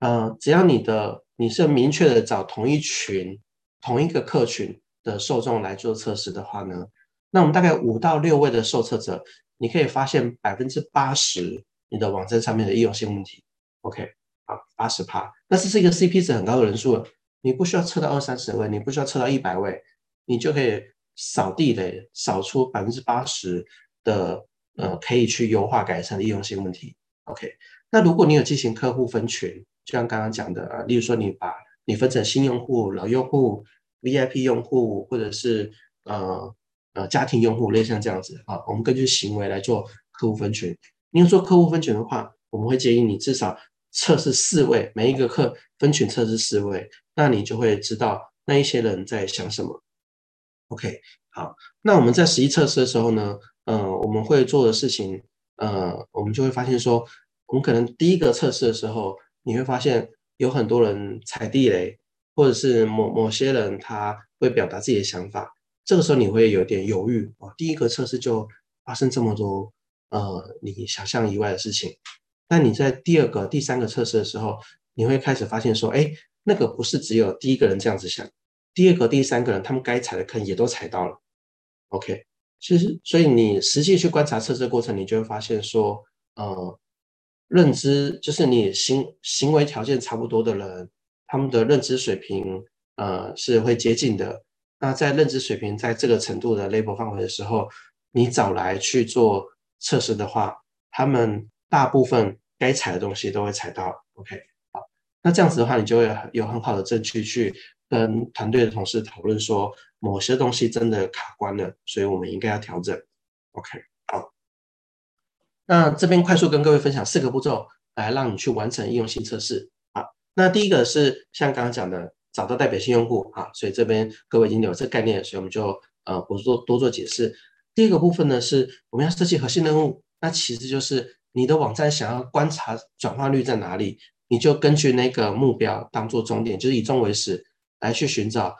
[0.00, 3.40] 呃，只要你的你是明确的找同一群、
[3.80, 6.86] 同一个客群的受众来做测试的话呢。
[7.30, 9.24] 那我们大概五到六位的受测者，
[9.56, 13.42] 你可以发现百分之八十你的网站上面的易用性问题。
[13.80, 14.06] OK，
[14.44, 17.06] 好，八十趴，那这是一个 CP 值很高的人数了。
[17.40, 19.82] 你不需要测到二三十位，你不需要测到一百位，
[20.26, 20.80] 你就可以
[21.16, 23.66] 扫地雷，扫出百分之八十
[24.04, 24.46] 的
[24.76, 26.96] 呃可以去优化改善的易用性问题。
[27.24, 27.52] OK，
[27.90, 31.52] 那如果你有进行客户分群，就像刚刚讲的啊，例如说你把
[31.84, 33.64] 你分成新用户、老用户、
[34.00, 35.72] VIP 用户，或者是
[36.04, 36.54] 呃。
[36.94, 40.76] 呃，家庭用户类似像这样子啊，我们根据行为来做客户分群。
[41.08, 43.56] 你要做客户分群的话，我们会建议你至少
[43.92, 49.82] 测试四位，每一个客分群测试四位，那你就会知道那一些人在想什么。
[50.68, 51.00] OK，
[51.34, 55.22] 好，那我们在实际测试的时候呢，呃，我们会做的事情，
[55.56, 57.06] 呃，我们就会发现说，
[57.46, 61.98] 我们可能第一个测试的时候，你会发现有很多人踩地雷，
[62.34, 65.50] 或者是某某些人他会表达自己的想法。
[65.86, 68.46] 这个时候你会有点犹豫哦，第一个测试就
[68.84, 69.72] 发生这么多
[70.10, 71.96] 呃你想象以外的事情，
[72.50, 74.58] 那你在第二个、第三个测试的时候，
[74.92, 76.12] 你会开始发现说，哎，
[76.42, 78.28] 那个不是只有第一个人这样子想，
[78.74, 81.21] 第二个、第三个人他们该踩的坑也都踩到了。
[81.92, 82.24] OK，
[82.58, 86.02] 其实所以你实际去观察测试过程，你就会发现说，
[86.36, 86.78] 呃，
[87.48, 90.88] 认知，就是你行行为条件差不多的人，
[91.26, 92.64] 他们的认知水平
[92.96, 94.42] 呃是会接近的。
[94.80, 97.68] 那在认知水平在这个程度的 label 范围的时候，
[98.10, 99.46] 你找来去做
[99.78, 100.56] 测试的话，
[100.90, 103.94] 他们大部分该踩的东西都会踩到。
[104.14, 104.34] OK，
[104.72, 104.80] 好，
[105.22, 107.54] 那这样子的话，你就会有很好的证据去
[107.92, 112.98] 跟团队的同事讨论说，某些东西真的卡关了，所以我们应该要调整。
[113.50, 113.68] OK，
[114.06, 114.32] 好，
[115.66, 119.70] 那这边快速跟各位分享四个步骤，来让你去完成应用性测试。
[119.92, 122.14] 啊，那第一个是像刚刚讲的。
[122.32, 127.36] 找到代表性用户啊，所以这边各位已经有这个概念，所以我们就呃不做多做解释。
[127.74, 137.44] 第二个部分呢，是我们要设计核心任务，那其实就是你的网站想要观察转化率在哪里，你就根据那个目标当做终点，就是以终为始
[137.82, 138.56] 来去寻找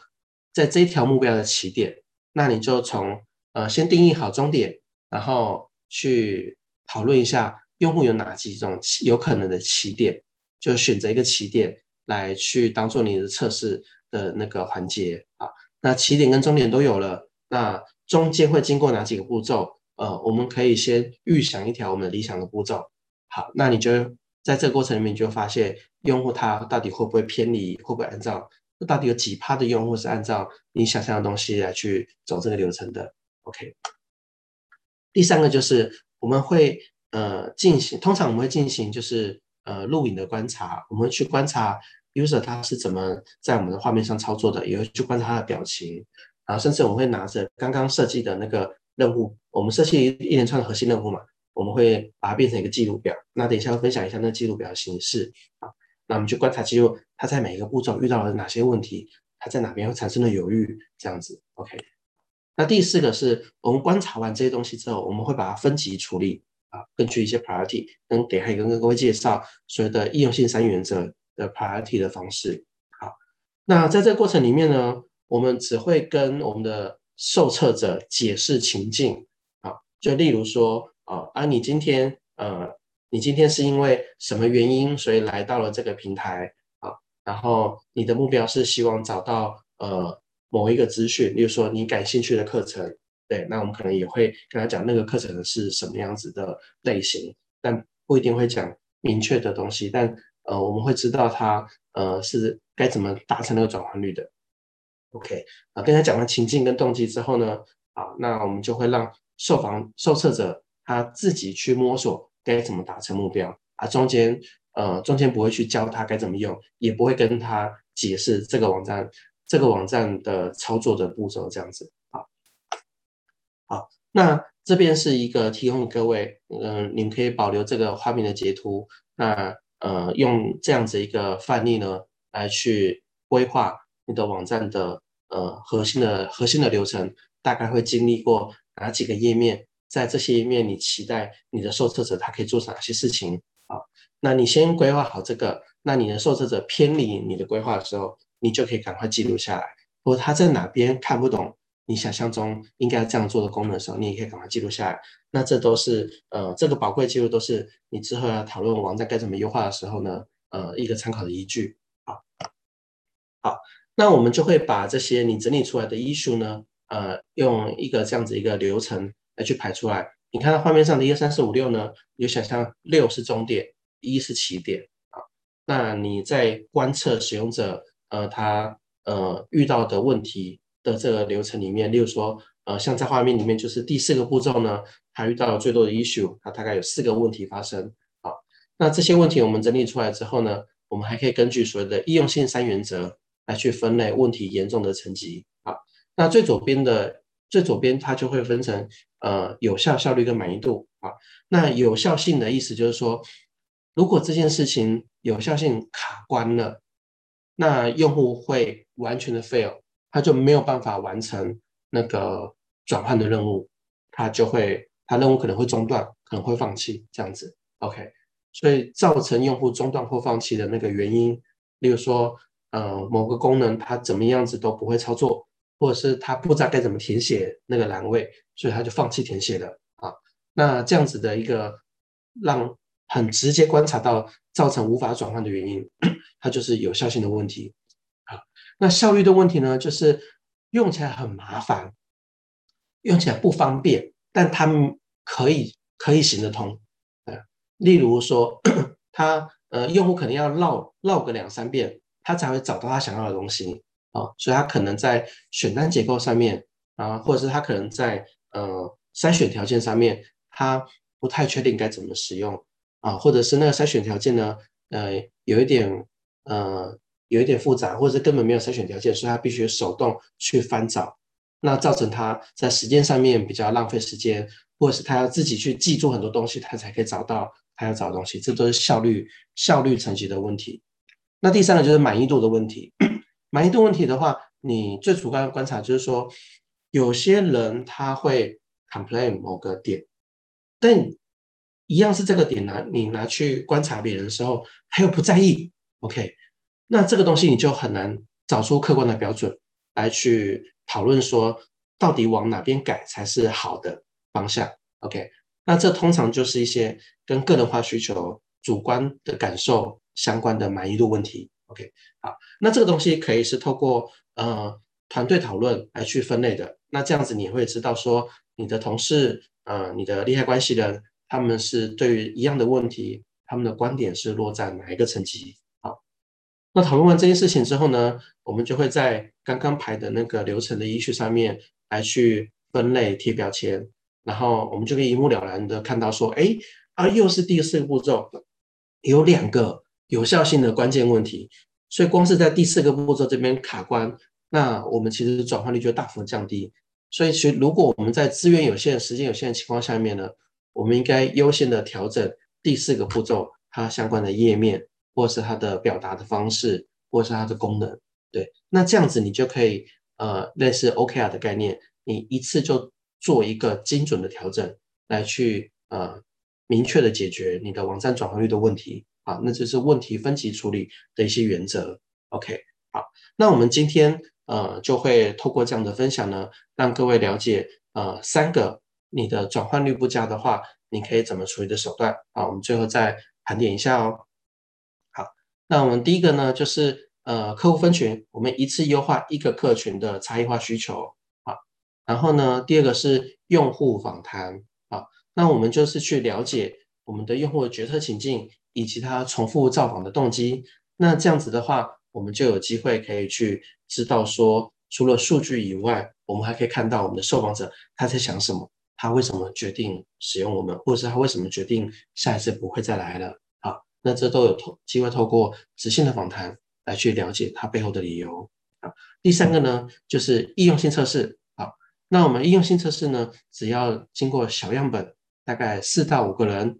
[0.53, 2.03] 在这一条目标的起点。
[2.35, 3.23] 那你就从
[3.55, 10.23] 呃先定义好终点，然后去讨论一下用户有哪几种有可能的起点，
[10.61, 11.79] 就选择一个起点。
[12.05, 15.47] 来去当做你的测试的那个环节啊，
[15.81, 19.79] 那起点跟终点都有了，那中间会经过哪几个步骤？
[19.95, 22.91] 呃，我们可以先预想一条我们理想的步骤。
[23.29, 28.51] 好，那你就在这个过程里面，你就发现用户他到底会不会偏离，会不会按照，
[28.85, 33.74] 到底有几趴的用户是按照你想象的东西来去走这个流程的？OK。
[35.12, 36.80] 第三个就是我们会
[37.11, 39.41] 呃进行，通常我们会进行就是。
[39.64, 41.78] 呃，录影的观察，我们会去观察
[42.14, 46.05] user 他是怎么在我们的画面上操作的，也会去观察他的表情，
[46.45, 51.20] 然后甚至我们会拿着刚刚设计的那个任务，我们设计一连串的核心任务嘛，
[51.55, 53.14] 我们会把它变成一个记录表。
[53.35, 55.68] 那等一下会分享一下那记录表的形式啊。
[56.07, 61.40] 那我们去观察肌肉，他在每一个步骤遇到了哪些问题，他在哪边会产生了犹豫，这样子。
[61.55, 61.78] OK。
[62.57, 66.44] 那第四个是我们观察完这些东西之后，我们会把它分级处理。
[66.72, 72.64] 啊，根据一些 priority，跟给还有跟各位介绍所谓的应用性三原则的 priority 的方式。
[72.98, 73.12] 好，
[73.66, 79.26] 那在这个过程里面呢，我们只会跟我们的受测者解释情境。
[79.61, 82.70] 啊，就例如说，啊，啊，你今天，呃，
[83.12, 86.50] 你今天是因为什么原因，所以来到了这个平台？
[86.78, 86.88] 啊，
[87.22, 92.96] 然后你的目标是希望找到呃某一个资讯，例如说你感兴趣的课程。
[93.28, 99.90] 对，那我们可能也会跟他讲那个课程是什么样子的类型，但不一定会讲明确的东西。
[99.90, 104.26] 但呃，我们会知道他呃是该怎么达成那个转换率的。
[105.10, 105.44] OK，
[105.74, 107.58] 啊，跟他讲完情境跟动机之后呢，
[107.92, 114.40] 啊，那我们就会让受访受测者他自己去摸索该怎么达成目标啊，中间
[114.74, 119.09] 呃中间不会去教他该怎么用，也不会跟他解释这个网站
[119.47, 121.90] 这个网站的操作的步骤这样子。
[123.66, 128.86] 好，那这边是一个提供各位，嗯、你们可以保留这个画面的截图。
[129.16, 133.76] 那呃，用这样子一个范例呢，来去规划
[134.07, 139.66] 你的网站的呃核心的核心的流程，大概会经历过哪几个页面？
[139.93, 143.43] 在这些页面，你期待你的受测者他可以做哪些事情？
[143.68, 143.84] 好，
[144.20, 149.66] 那你先规划好这个，那你的受测者偏离你的规划的时候，你就可以赶快记录下来，
[150.03, 151.59] 或者他在哪边看不懂。
[151.84, 154.99] 你想象中应该这样做的功能的时候，你也可以赶快记录下来。
[155.30, 161.76] 那这都是呃，这个宝贵记录都是你之后要讨论网站该怎么优化的时候呢，呃，一个参考的依据。
[162.07, 162.22] 好，
[163.43, 163.59] 好，
[163.97, 169.12] 那我们就会把这些你整理出来的 issue 呢，呃，用一个这样子一个流程
[169.43, 170.09] 去排出来。
[170.30, 173.66] 你看到画面上的一二三四五六呢，你就想象六是终点，
[174.01, 175.20] 一是起点啊。
[175.66, 180.61] 那你在观测使用者呃他呃遇到的问题。
[180.84, 184.82] 的这个流程里面，例如说，呃，像在画面里面，就是第四个步骤呢，
[185.14, 187.95] 他遇到了最多的 issue，它大概有四个问题发生。
[188.20, 188.34] 好，
[188.78, 193.16] 那这些问题我们整理出来之后呢，我们还可以根据所谓的易用性三原则
[193.47, 195.47] 来去分类问题严重的层级。
[195.62, 195.76] 好，
[196.16, 197.22] 那最左边的
[197.53, 198.88] 最左边它就会分成
[199.20, 200.88] 呃有效、效率跟满意度。
[201.00, 201.12] 啊，
[201.48, 203.22] 那有效性的意思就是说，
[203.94, 206.80] 如果这件事情有效性卡关了，
[207.57, 209.80] 那用户会完全的 fail。
[210.14, 213.66] 他就没有办法完成那个转换的任务，
[214.11, 217.57] 他就会，他任务可能会中断，可能会放弃这样子。
[217.78, 218.12] OK，
[218.53, 221.40] 所以造成用户中断或放弃的那个原因，
[221.78, 222.36] 例如说，
[222.72, 225.48] 呃，某个功能他怎么样子都不会操作，
[225.83, 229.66] 或者是他不知道该怎么填写那个栏位，所以他就放弃填写了
[229.97, 230.12] 啊。
[230.53, 231.74] 那这样子的一个
[232.41, 232.78] 让
[233.09, 235.91] 很直接观察到造成无法转换的原因，
[236.39, 237.74] 它就是有效性的问题
[238.26, 238.39] 啊。
[238.78, 240.20] 那效率的问题呢，就是
[240.70, 241.93] 用起来很麻烦，
[243.01, 246.80] 用起来不方便，但他们可以可以行得通
[247.24, 247.35] 啊。
[247.78, 248.61] 例如说，
[249.11, 256.64] 他呃用户可能要绕绕个两三遍，他才会找到他想要的东西啊，所以他可能在选单结构上面
[256.96, 260.86] 啊，或者是他可能在呃筛选条件上面，他
[261.18, 262.64] 不太确定该怎么使用
[263.00, 264.56] 啊，或者是那个筛选条件呢，
[264.90, 266.06] 呃有一点
[266.44, 266.96] 呃
[267.28, 271.16] 有一点复杂，或者是根本没有筛选条件，所以他必须手动去翻找，
[271.60, 274.46] 那造成他在时间上面比较浪费时间，
[274.78, 280.82] 或者是他要自己去记住很多东西，他才可以找到他要找的东西，这都是效率效率层级的问题。
[281.40, 282.92] 那第三个就是满意度的问题，
[283.55, 286.32] 满意度问题的话，你最主观的观察就是说，
[286.90, 288.59] 有些人他会
[288.90, 290.07] complain 某个点，
[290.80, 291.11] 但
[291.86, 296.34] 一样是这个点呢你拿去观察别人的时候，他又不在意，OK，
[296.86, 299.55] 那这个东西你就很难找出客观的标准
[299.94, 301.61] 来去讨论说，
[301.98, 304.66] 到底往哪边改才是好的方向
[305.00, 305.30] ，OK，
[305.66, 325.57] 那这通常就是一些跟个人化需求、主观的感受相关的满意度问题，OK，好，那这个东西可以是透过呃团队讨论来去分类的，那这样子你会知道说你的同事，呃，你的利害关系人，他们是对于一样的问题，他们的观点是落在哪一个层级？
[325.81, 326.03] 好，
[326.75, 331.59] 那讨论完这件事情之后呢，我们就会在刚刚排的那个流程的依序上面
[331.89, 333.89] 来去分类贴标签。
[334.25, 336.57] 然后我们就可以一目了然的看到说，哎，
[336.95, 338.31] 啊，又是第四个步骤，
[339.01, 339.82] 有两个
[340.12, 341.48] 有效性的关键问题，
[341.88, 344.14] 所以光是在第四个步骤这边卡关，
[344.50, 346.70] 那我们其实转换率就大幅降低。
[347.10, 350.28] 所以，其实如果我们在资源有限、时间有限的情况下面呢，
[350.74, 352.30] 我们应该优先的调整
[352.62, 357.98] 第四个步骤它相关的页面，或是它的表达的方式，或是它的功能。
[358.30, 359.86] 对，那这样子你就可以
[360.18, 362.92] 呃，类似 OKR 的概念，你一次就。
[363.24, 366.20] 做一个精准的调整，来去呃
[366.66, 372.01] 明确的解决你的网站转化率的问题啊，那就是问题分级处理的一些原则。
[372.31, 372.61] OK，
[372.93, 373.05] 好，
[373.37, 382.47] 那我们今天呃就会透过这样的分享呢，让各位了解呃三个你的转换率不佳的话，你可以怎么处理的手段啊。
[382.47, 384.20] 我们最后再盘点一下哦。
[385.12, 385.27] 好，
[385.68, 391.14] 那我们第一个呢就是呃客户分群，我们一次优化一个客群的差异化需求。
[392.05, 395.05] 然后呢，第二个是用户访谈啊，
[395.35, 400.64] 那我们就是去了解我们的用户的决策情境以及他重复造访的动机。
[400.96, 413.40] 那这样子的话，我们就有机会可以去知道说，除了数据以外，我们还可以看到我们的受访者他在想什么，他为什么决定使用我们，或者是他为什么决定下一次不会再来了。
[413.61, 418.48] 好，那这都有透机会透过直线的访谈来去了解他背后的理由。
[418.80, 418.92] 啊，
[419.22, 421.38] 第三个呢，就是易用性测试。
[421.57, 421.72] 好
[422.09, 426.78] 那我们应用性测试呢，只要经过小样本，大概四到五个人，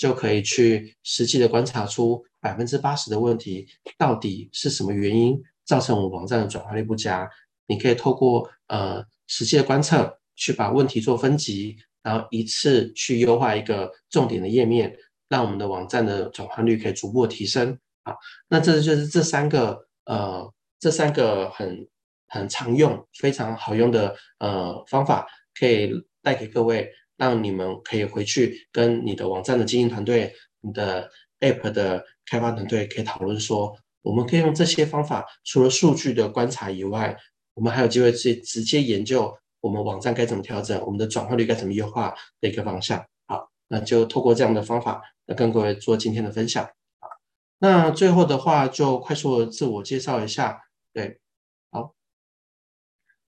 [0.00, 7.28] 就可以去实际的观察出百分之八十的问题到底是什么原因造成我们网站的转化率不佳。
[7.66, 14.96] 你可以透过呃实际的观测，去把问题做分级，然后一次去优化一个重点的页面，
[15.28, 17.78] 让我们的网站的转化率可以逐步提升。
[18.04, 18.14] 啊，
[18.48, 21.86] 那这就是这三个呃这三个很。
[22.32, 25.26] 很常用、非常好用的呃方法，
[25.58, 25.90] 可以
[26.22, 26.88] 带给各位，
[27.20, 31.10] 让你们可以回去跟你的网站的经营团队、你的
[31.40, 37.14] App 的开发团队可以讨论说，我们可以用这些方法，除了数据的观察以外，
[37.52, 43.04] 我们还有机会去直接研究我们网站该怎么调整，我们的转化率该怎么优化的一个方向。
[43.26, 46.66] 好，那就透过这样的方法来跟各位做今天的分享。
[47.58, 50.62] 那最后的话就快速的自我介绍一下，
[50.94, 51.20] 对。
[51.70, 51.94] 好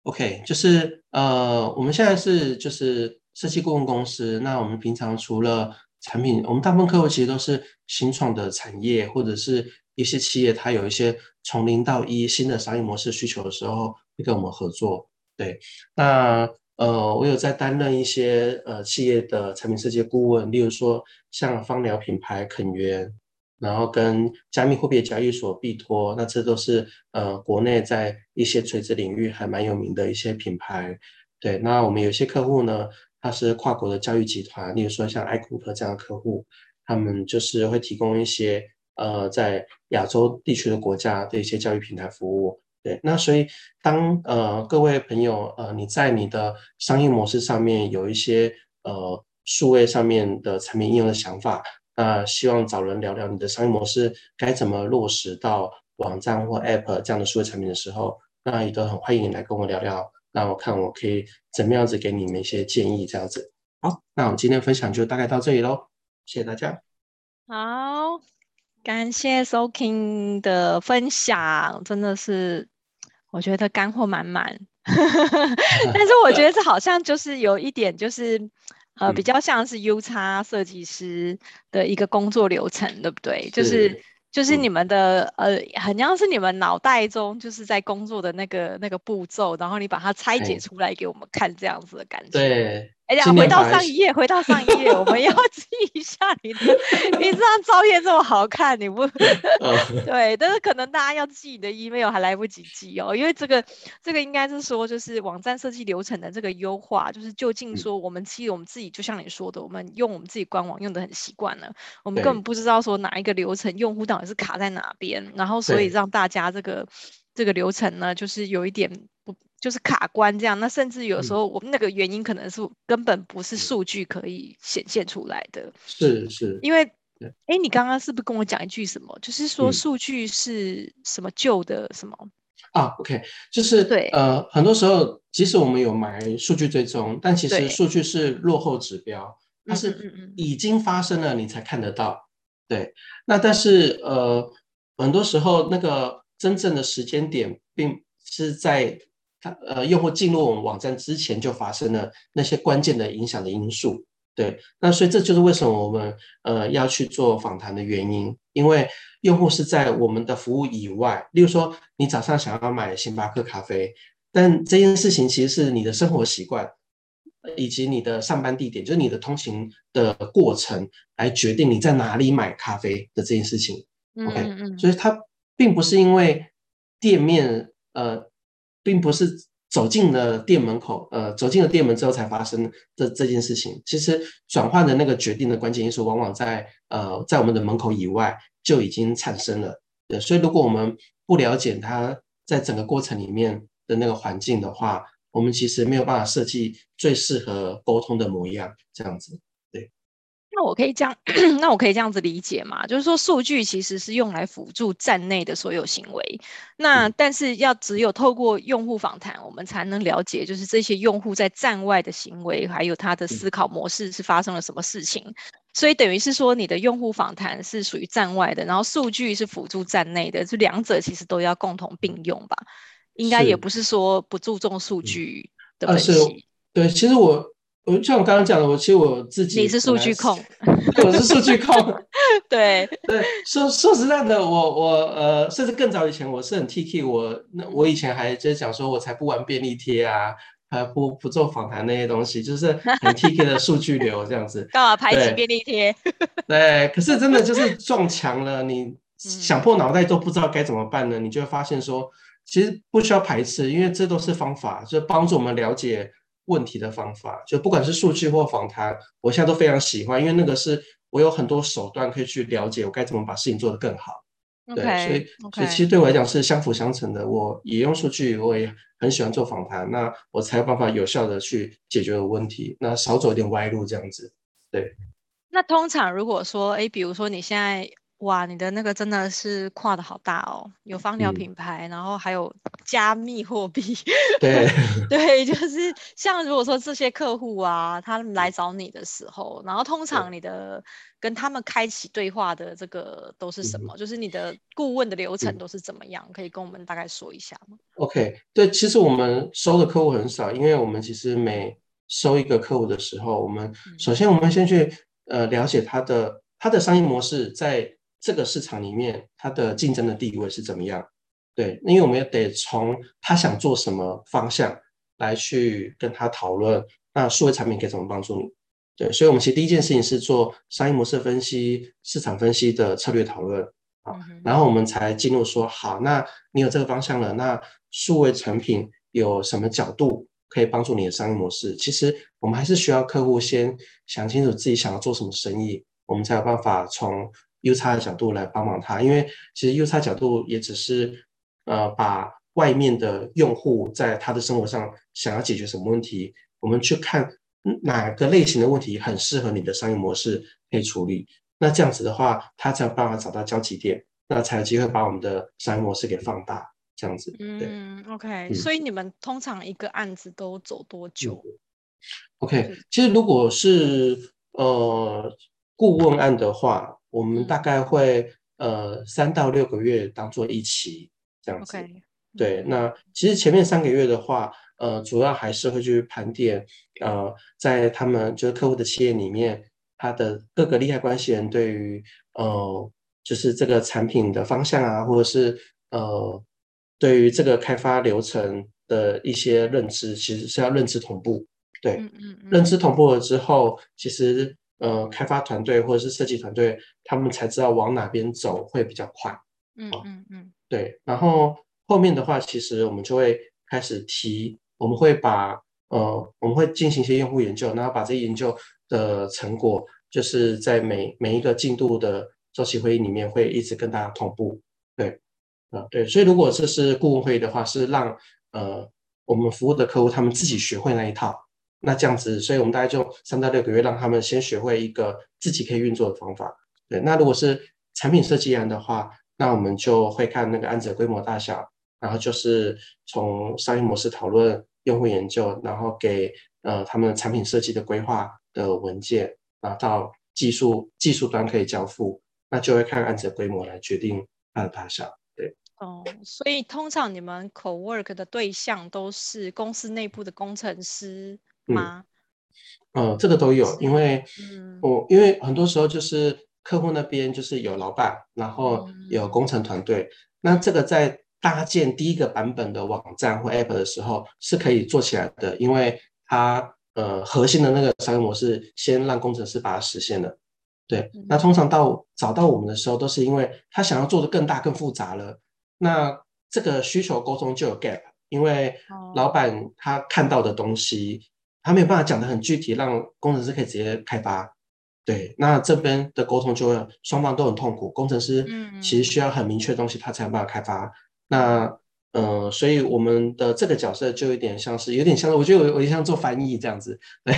[0.04, 4.42] OK，就是呃，我们现在是就是设计顾问公司。
[4.42, 9.66] 那我们平常除了产品，我们大部分客户其实都是新创的产业，或者是
[9.96, 15.10] 一些企业，它有一些从零到一新的商业模式需求的时候，会跟我们合作。
[15.38, 15.58] 对，
[15.96, 23.14] 那呃，我有在担任一些呃企业的产品设计顾问，例如说像芳疗品牌肯源。
[23.62, 30.98] 然后跟加密货币交易所币托，那这都是呃国内在一些垂直领域还蛮有名的一些品牌。
[31.42, 32.88] 对，那我们有些客户呢，
[33.22, 36.46] 他是跨国的教育集团，例如说像 iGroup 这样的客户，
[36.86, 38.64] 他们就是会提供一些
[38.96, 42.60] 呃在亚洲地区的国家的一些教育平台服务。
[42.82, 43.46] 对，那所以
[43.82, 48.54] 当呃各位朋友呃你在你的商业模式上面有一些
[48.84, 51.62] 呃数位上面的产品应用的想法。
[51.96, 60.10] 那希望找人聊聊你的商业模式该怎么落实到网站或 App 这样的数位产品的时候，那也都很欢迎你来跟我聊聊。
[60.32, 63.52] 那我看我可以怎么样子给你们一些建议，这样子。
[63.82, 65.88] 好，那我们今天分享就大概到这里喽，
[66.26, 66.82] 谢谢大家。
[67.48, 68.22] 好，
[68.84, 72.68] 感谢 Soking 的分享，真的是
[73.32, 74.60] 我觉得干货满满。
[74.86, 78.50] 但是我觉得这好像就是有一点，就是
[78.96, 81.40] 呃，比较像是 UX 设计师
[81.72, 83.50] 的一个工作流程，对不对？
[83.52, 84.02] 就是。
[84.32, 92.30] 就是你们的、嗯、呃，很像是你们脑袋中就是在工作的那个那个步骤，然后你把它拆解出来给我们看，这样子的感觉。
[92.32, 92.94] 对。
[93.10, 96.60] 哎呀，回到上一页，回到上一页，我们要 记一下你的，
[97.18, 99.08] 你这张照片这么好看，你不？
[100.06, 103.66] 对，但是可能大家要记你的 email 还来不及记哦，因为这个
[104.04, 116.88] 这个应该是说，就是网站设计流程的这个优化，就是究竟说我们其实我们自己就像你说的，我们用我们自己官网用的很习惯了，我们根本不知道说哪一个流程用户到底是卡在哪边，然后所以让大家这个
[117.34, 118.88] 这个流程呢，就是有一点
[119.26, 119.36] 不。
[119.60, 125.70] 就是卡关这样，那甚至有时候我们那个原因可能是根本不是数据可以显现出来的。
[125.86, 126.84] 是是，因为，
[127.46, 129.20] 哎，你刚刚是不是跟我讲一句什么？
[129.22, 132.18] 就是说数据是什么旧的什么？
[132.72, 142.30] 啊，OK，就是对，呃，很多时候即使我们有埋数据追踪，但其实数据是落后指标，它是已经发生了你才看得到。
[142.68, 142.94] 对，
[143.26, 144.50] 那但是呃，
[144.96, 148.98] 很多时候那个真正的时间点并是在。
[149.42, 154.04] 它呃，用户进入我们网站之前就发生了那些关键的影响的因素，
[154.36, 156.14] 对，那所以这就是为什么我们
[156.44, 158.88] 呃要去做访谈的原因，因为
[159.22, 163.94] 用户是在我们的服务以外，例如说你早上想要买星巴克咖啡，
[164.32, 166.70] 但这件事情其实是你的生活习惯
[167.56, 173.86] 以及你的上班地点，就是你的通勤的过程来决定你在哪里买咖啡的这件事情。
[174.16, 175.18] 嗯嗯嗯，OK，所以它
[175.56, 176.46] 并不是因为
[177.00, 178.29] 店面呃。
[178.90, 179.30] 并不是
[179.70, 183.80] 走进了店门口，呃，走进了店门之后才发生的这件事情。
[183.86, 189.80] 其实转换的那个决定的关键因素，往往在呃在我们的门口以外就已经产生了。
[190.08, 199.40] 对，所以如果我们不了解它在整个过程里面的那个环境的话，我们其实没有办法设计最适合沟通的模样，这样子。
[200.60, 201.16] 那我可以这样，
[201.62, 202.86] 那我可以这样子理解嘛？
[202.86, 206.42] 就是说，数据其实是用来辅助站内的所有行为。
[206.76, 215.34] 那但是要只有透过用户访谈，我们才能了解，就是这些用户在站外的行为，还有他的思考模式是发生了什么事情。
[215.74, 222.58] 所以等于是说，你的用户访谈是属于站外的，然后数据是辅助站内的，这两者其实都要共同并用吧？
[223.14, 225.50] 应该也不是说不注重数据
[225.80, 226.12] 的分析。
[226.12, 226.28] 啊、
[226.74, 227.46] 对，其实我。
[227.86, 230.40] 我像我刚刚讲的，我其实我自己，你是数据控，
[231.04, 231.76] 我是数据控，
[232.48, 240.36] 对对，说说实在的，我我呃，甚至更早以前我是很 T K，我那我以前还就是讲说，我才不玩便利贴啊，
[240.70, 244.68] 还不不做访谈那些东西，就是很 T K 的数据流这样子。
[244.72, 245.96] 干嘛排挤便利贴？
[246.48, 251.18] 对，可是真的就是撞墙了，你想破脑袋都不知道该怎么办呢？
[251.18, 252.08] 你就会发现说，
[252.46, 256.12] 其实不需要排斥，因为这都是方法，就帮助我们了解。
[256.50, 264.12] 问题的方法，就不管是数据或访谈，我现在都非常喜欢，因为那个是我有很多手段可以去了解我该怎么把事情做得更好。
[264.68, 267.28] Okay, 对，所以.所以其实对我来讲是相辅相成的。
[267.28, 274.34] 我也用数据，我也很喜欢做访谈，那我才有办法有效的去解决问题，那少走一点歪路这样子。
[274.70, 274.96] 对。
[275.50, 277.90] 那通常如果说，哎，比如说你现在。
[278.20, 282.54] 哇，你的那个真的是跨的好大哦，有芳疗品牌，嗯，然后还有
[282.90, 283.82] 加密货币，
[284.42, 284.68] 对
[285.10, 290.84] 对，就是像如果说这些客户啊，他们来找你的时候，然后通常你的
[291.20, 293.96] 跟他们开启对话的这个都是什么？
[293.98, 296.28] 就是你的顾问的流程都是怎么样？
[296.34, 301.78] 可以跟我们大概说一下吗？OK，对，其实我们收的客户很少，因为我们其实每
[302.08, 304.92] 收一个客户的时候，我们首先我们先去
[305.28, 307.96] 呃了解他的他的商业模式在。
[308.22, 311.02] 这个市场里面，它的竞争的地位是怎么样？
[311.60, 314.80] 对，因为我们也得从他想做什么方向
[315.18, 316.82] 来去跟他讨论，
[317.14, 318.44] 那数位产品可以怎么帮助你？
[318.96, 323.62] 对，所以我们其实第一件事情是做商业模式分析、市场分析的策略讨论
[324.04, 331.76] 啊，然后我们才进入说，好，那你有这个方向了，那数位产品有什么角度可以帮助你的商业模式？
[331.76, 333.76] 其实我们还是需要客户先
[334.08, 337.30] 想清楚自己想要做什么生意，我们才有办法从。
[337.64, 341.14] U 差的角度来帮忙他，因为其实 U 差角度也只是
[341.70, 347.30] 呃把外面的用户在他的生活上想要解决什么问题，我们去看
[347.84, 351.28] 哪个类型的问题很适合你的商业模式可以处理。
[351.60, 356.66] 那这样子的话，他才有办法找到交集点，那才有机会把我们的商业模式给放大。
[356.96, 361.42] 这样子，嗯，OK，所以你们通常一个案子都走多久？
[361.46, 361.54] 嗯
[362.40, 364.18] ，OK，其实如果是
[364.54, 365.32] 呃
[365.76, 366.96] 顾问案的话。
[367.12, 371.10] 我们大概会呃三到六个月当做一期
[371.50, 371.78] 这样子。
[371.78, 372.02] Okay.
[372.38, 376.64] 对，那其实前面三个月的话，呃，主要还是会去盘点，
[377.02, 379.64] 呃，在他们就是客户的企业里面，
[379.98, 382.92] 他的各个利害关系人对于呃，
[383.24, 385.58] 就是这个产品的方向啊，或者是
[385.90, 386.44] 呃，
[387.00, 391.46] 对于这个开发流程的一些认知，其实是要认知同步。
[391.82, 399.36] 对，嗯嗯嗯，认知同步了之后，其实呃，开发团队或者是设计团队，他们才知道往哪边走会比较快。
[399.76, 401.58] 嗯嗯嗯，对，然后。
[401.92, 408.56] 后面的话，其实我们就会开始提，我们会把呃，我们会进行一些用户研究，然后把这些研究
[408.88, 414.62] 的成果，就是在每每一个进度的周期会议里面，会一直跟大家同步。
[414.96, 415.20] 对，
[415.72, 418.16] 啊、对，所以如果这是顾问会议的话，是让
[418.52, 418.88] 呃
[419.26, 421.36] 我们服务的客户他们自己学会那一套，
[421.80, 426.56] 那这样子，所以我们大概就三到六个月，让他们先学会一个自己可以运作的方法。
[426.88, 427.60] 对，那如果是
[427.96, 429.10] 产品设计案的话，
[429.40, 431.68] 那我们就会看那个案子的规模大小。
[432.02, 432.78] 然后就是
[433.08, 445.14] 从商业模式讨论、用户研究，然后给呃他们产品设计的规划的文件，然后到技术技术端可以交付，那就会看案子的规模来决定它的大小。
[445.36, 452.06] 对，哦，所以通常你们 co-work 的对象都是公司内部的工程师吗？
[452.94, 454.24] 嗯，呃、这个都有，因为
[454.54, 460.10] 嗯，我因为很多时候就是客户那边就是有老板，然后有工程团队，嗯、
[460.42, 461.20] 那这个在。
[461.42, 470.38] 搭建第一个版本的网站或 App 的时候是可以做起来的，因为它呃核心的那个商业模式先让工程师把它实现了。
[470.86, 475.40] 对，那通常到找到我们的时候，都是因为他想要做的更大更复杂了。
[475.78, 476.14] 那
[476.50, 478.76] 这个需求沟通就有 gap，因为
[479.16, 481.22] 老板他看到的东西，
[481.64, 484.54] 他没有办法讲得很具体，让工程师可以直接开发。
[485.10, 487.90] 对，那这边的沟通就会双方都很痛苦。
[487.90, 488.46] 工程师
[488.80, 490.92] 其实需要很明确的东西，他才有办法开发。
[491.30, 491.80] 那
[492.12, 497.34] 呃，所以我们的这个角色就有点像是，有点像，我觉得我有点像做翻译这样子，对，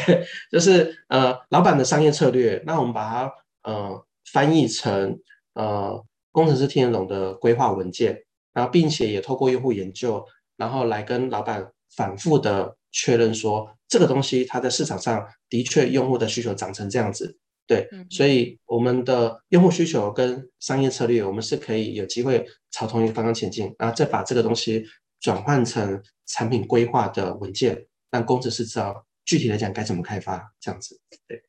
[0.52, 5.18] 就是呃，老板的商业策略，那我们把它呃翻译成
[5.54, 6.04] 呃
[6.34, 10.26] 工程师听得懂的规划文件，然后并且也透过用户研究，
[10.58, 17.38] 然后来跟老板反复的确认说，这个东西它在市场上的确用户的需求长成这样子。
[17.68, 24.86] 对，所以我们的用户需求跟商业策略，我们是可以有机会朝同一个方向前进，然后再把这个东西
[25.20, 31.00] 转换成产品规划的文件，让工程师知道具体来讲该怎么开发，这样子。
[31.28, 31.44] 对，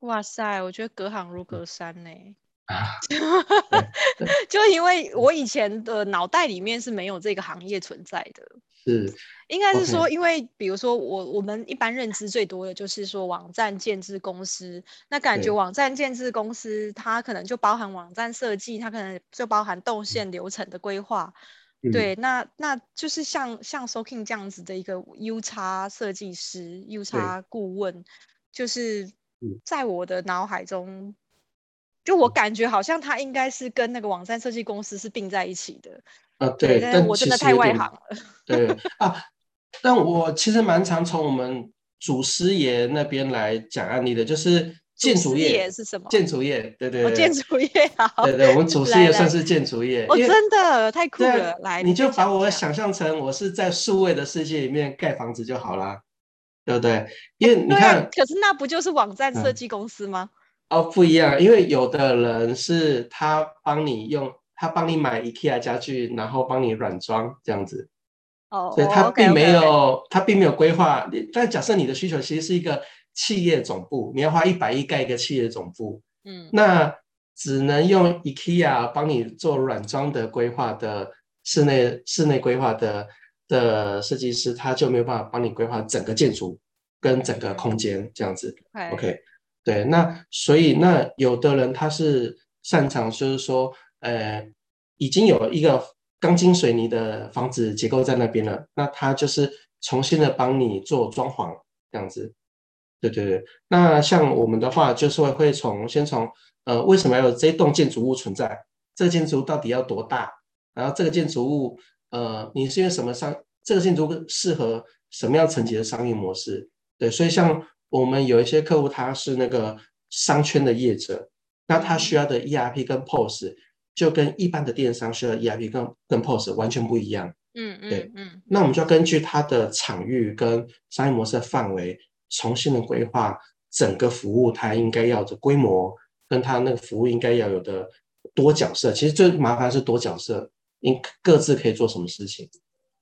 [0.00, 2.10] 哇塞，我觉得隔行如隔山呢。
[2.66, 2.86] 啊，
[4.48, 8.42] 就因为我以前的脑袋里面是没有这个行业存在的。
[8.84, 9.14] 是，
[9.46, 21.32] 应该是说，因为比如说我我们一般认知最多的就是说网站建置公司，那感觉网站建置公司它可能就包含网站设计，它可能就包含动线流程的规划，
[21.82, 28.04] 嗯、对，那那就是像像 Soking 这样子的一个 U 叉设计师、U 叉顾问，
[28.50, 29.12] 就是
[29.64, 31.14] 在我的脑海中。
[32.04, 36.02] 就我感觉好像他应该是跟那个网站设计公司是并在一起的
[36.42, 37.98] 啊，对，但我真的太外行了。
[38.44, 38.66] 对
[38.98, 39.14] 啊，
[39.80, 46.08] 但我其实蛮常从我们祖师爷那边来讲案例的，就是建筑业是什么？
[46.10, 48.12] 建筑业，对对对，建筑业啊。
[48.24, 50.04] 对对，我们祖师爷算是建筑业。
[50.08, 56.00] 哦，真的太酷了，来，你就把我想象成我是在数位的世界里面盖房子就好啦，
[56.64, 57.06] 对不对？
[57.38, 60.30] 因为你看，可是那不就是网站设计公司吗？
[60.70, 64.32] 哦，不一样，因为有的人是他帮你用，
[64.62, 67.88] 他帮你买 IKEA 家具，然后帮你软装这样子。
[68.48, 70.06] 哦，oh, 所以他并没有，oh, okay, okay.
[70.08, 71.10] 他并没有规划。
[71.32, 72.80] 但假设你的需求其实是一个
[73.12, 76.94] 企业总部，你要花一百亿盖一个企业总部，嗯，那
[77.34, 81.10] 只能用 IKEA 帮你做软装的规划的
[81.42, 83.08] 室内室内规划的
[83.48, 86.56] 的设计师，他就没有办法帮你规划整个建筑
[87.00, 88.54] 跟整个空间这样子。
[88.72, 88.92] Okay.
[88.92, 89.18] OK。
[89.64, 93.72] 对，那所以那有的人他是擅长，就是说，
[94.02, 94.46] 呃，
[94.98, 95.82] 已经有一个
[96.20, 99.50] 钢筋水泥的房子结构在那边了，那他就是
[99.80, 101.52] 重新的帮你做装潢
[101.90, 102.34] 这样子。
[103.00, 106.28] 对对对，那像我们的话，就是会会从先从
[106.64, 108.64] 呃，为什么要有这栋建筑物存在？
[108.94, 110.30] 这个建筑到底要多大？
[110.74, 111.78] 然后这个建筑物，
[112.10, 113.34] 呃，你是因为什么商？
[113.64, 116.68] 这个建筑适合什么样层级的商业模式？
[116.98, 117.66] 对，所以像。
[117.92, 119.76] 我们有一些客户，他是那个
[120.08, 121.28] 商圈的业者，
[121.66, 123.54] 那他需要的 ERP 跟 POS
[123.94, 127.34] 就跟一般的电商需要 EIP 跟跟 POS 完全不一样。
[127.54, 128.42] 嗯嗯，对，嗯。
[128.46, 131.98] 那我们就要根据它的场域跟商业模式的范围，
[132.30, 133.38] 重新的规划
[133.70, 135.94] 整个服务，它应该要的规模
[136.28, 137.86] 跟它那个服务应该要有的
[138.34, 138.90] 多角色。
[138.92, 142.48] 其实最麻烦是多角色，应各自可以做什么事情。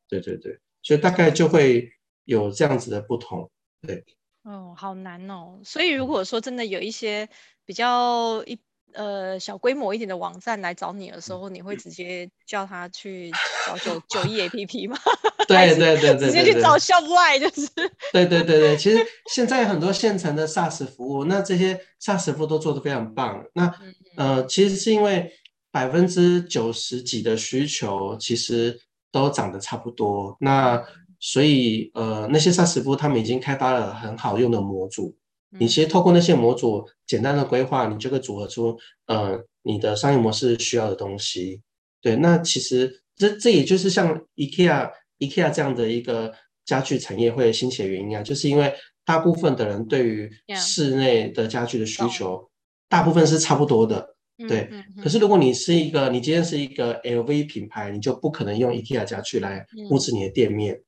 [0.09, 1.89] 对对对，所以大概就会
[2.25, 3.49] 有这样子的不同。
[3.87, 4.05] 对，
[4.43, 5.61] 哦，好难哦。
[5.63, 7.29] 所以如果说真的有一些
[7.65, 8.59] 比较一。
[8.95, 13.31] 呃，小规模一点的网站来找你的时候，你会直接叫他去
[13.67, 14.99] 找九九亿 APP 吗？
[15.49, 17.69] 对对对对，直接去找 Shopline 就是。
[18.13, 18.99] 对对对对，其实
[19.33, 23.45] 现在很多现成的 SaaS 服务，那这些 SaaS 服务都做得非常棒。
[23.55, 23.73] 那
[24.17, 25.33] 呃，其实是因为
[25.73, 28.79] 百分之九十几的需求其实
[29.11, 30.83] 都长得差不多，那
[31.19, 35.17] 所以呃，那些 SaaS 服务他们已经开发了很好用的模组。
[35.59, 41.61] 你其实透过那些模组简单的规划，你就可以组合出呃你的商业模式需要的东西。
[42.01, 46.33] 对，那其实这这也就是像 IKEA IKEA 这样的一个
[46.65, 48.73] 家具产业会兴起的原因啊，就是因为
[49.05, 52.49] 大部分的人对于室内的家具的需求，
[52.89, 54.15] 大部分是差不多的。
[54.49, 54.71] 对，
[55.03, 60.81] 可是如果你是一个，你今天是一个 LV 品牌，你就不可能用 IKEA 家具来布置你的店面。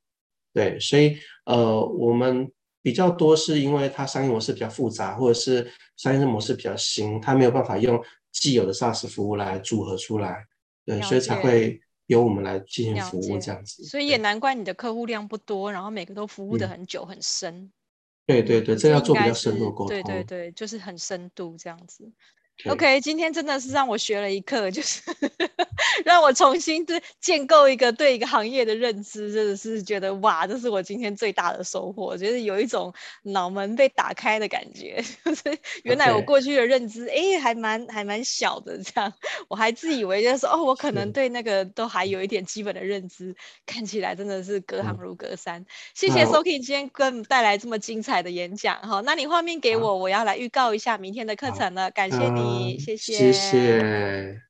[0.54, 2.48] 对，所以呃我们。
[2.82, 8.02] 比较多是因为它商业模式比较复杂，或者是商业模式比较新，它没有办法用
[8.32, 10.44] 既有的 SaaS 服务来组合出来，
[10.84, 13.84] 对，所以才会由我们来进行服务这样子。
[13.84, 17.72] 所以也难怪你的客户量不多，然后每个都服务的很久、嗯、很深。
[18.26, 19.88] 对对对，这要做比较深入沟通。
[19.88, 22.10] 对对对，就是很深度这样子。
[22.66, 25.00] OK，今天真的是让我学了一课，就是
[26.04, 32.94] 让我重新的建构一个对一个行业的认知，真的是觉得哇，这是我今天最大的收获，就是有一种
[33.24, 35.02] 脑门被打开的感觉。
[35.24, 35.42] 就是
[35.82, 39.12] 原来我过去的认知，哎还蛮还蛮小的，这样。
[39.48, 43.34] 我还自以为就是说哦，我可能对那个都还有一点基本的认知，
[43.66, 45.60] 看起来真的是隔行如隔山。
[45.62, 52.51] 嗯、谢谢 Soking 今天给我们带来这么精彩的演讲哈，那你画面给我，我要来预告一下明天的课程了，感谢你。
[52.78, 54.42] 谢谢，谢谢。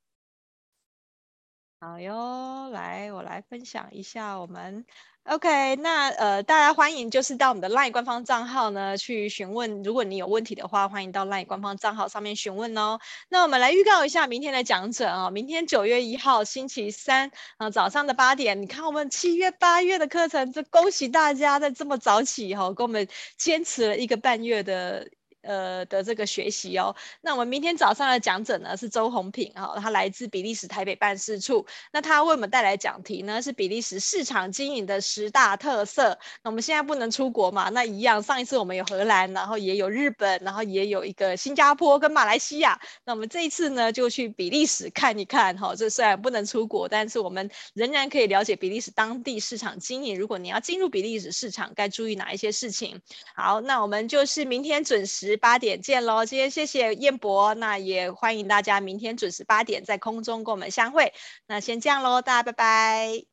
[1.80, 4.84] 好哟，来，我来分享一下我们。
[5.24, 12.98] OK，那呃，大家欢迎就是到我们的 LINE 官方账号呢去询问，如果你有问题的话，欢迎到 LINE 官方账号上面询问哦。
[13.28, 25.08] 那我们来预告一下明天的讲者啊，明天九月一号星期三啊早上的八点，你看我们七月八月的课程，这恭喜大家在这么早起哈，跟我们坚持了一个半月的。
[25.42, 36.18] 呃的这个学习哦，那我们明天早上的讲者呢是周红品哈，他来自比利时台北办事处，那他为我们带来讲题呢是比利时市场经营的十大特色。
[36.42, 50.18] 那我们现在不能出国嘛，那一样，上一次我们有荷兰，然后也有日本，然后也有一个新加坡跟马来西亚，那我们这一次呢就去比利时看一看哈，这虽然不能出国，但是我们仍然可以了解比利时当地市场经营。
[50.18, 53.00] 如果你要进入比利时市场，该注意哪一些事情？
[53.34, 55.31] 好，那我们就是明天准时。
[55.36, 56.24] 八点见喽！
[56.24, 61.12] 今天谢谢燕博，那也欢迎大家明天准时八点在空中跟我们相会。
[61.46, 63.24] 那先这样喽，大家拜拜。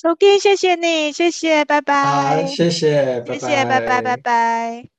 [0.00, 2.04] Soking，谢谢你，谢谢，拜拜。
[2.04, 4.97] 好，谢谢，谢谢，拜拜，拜拜。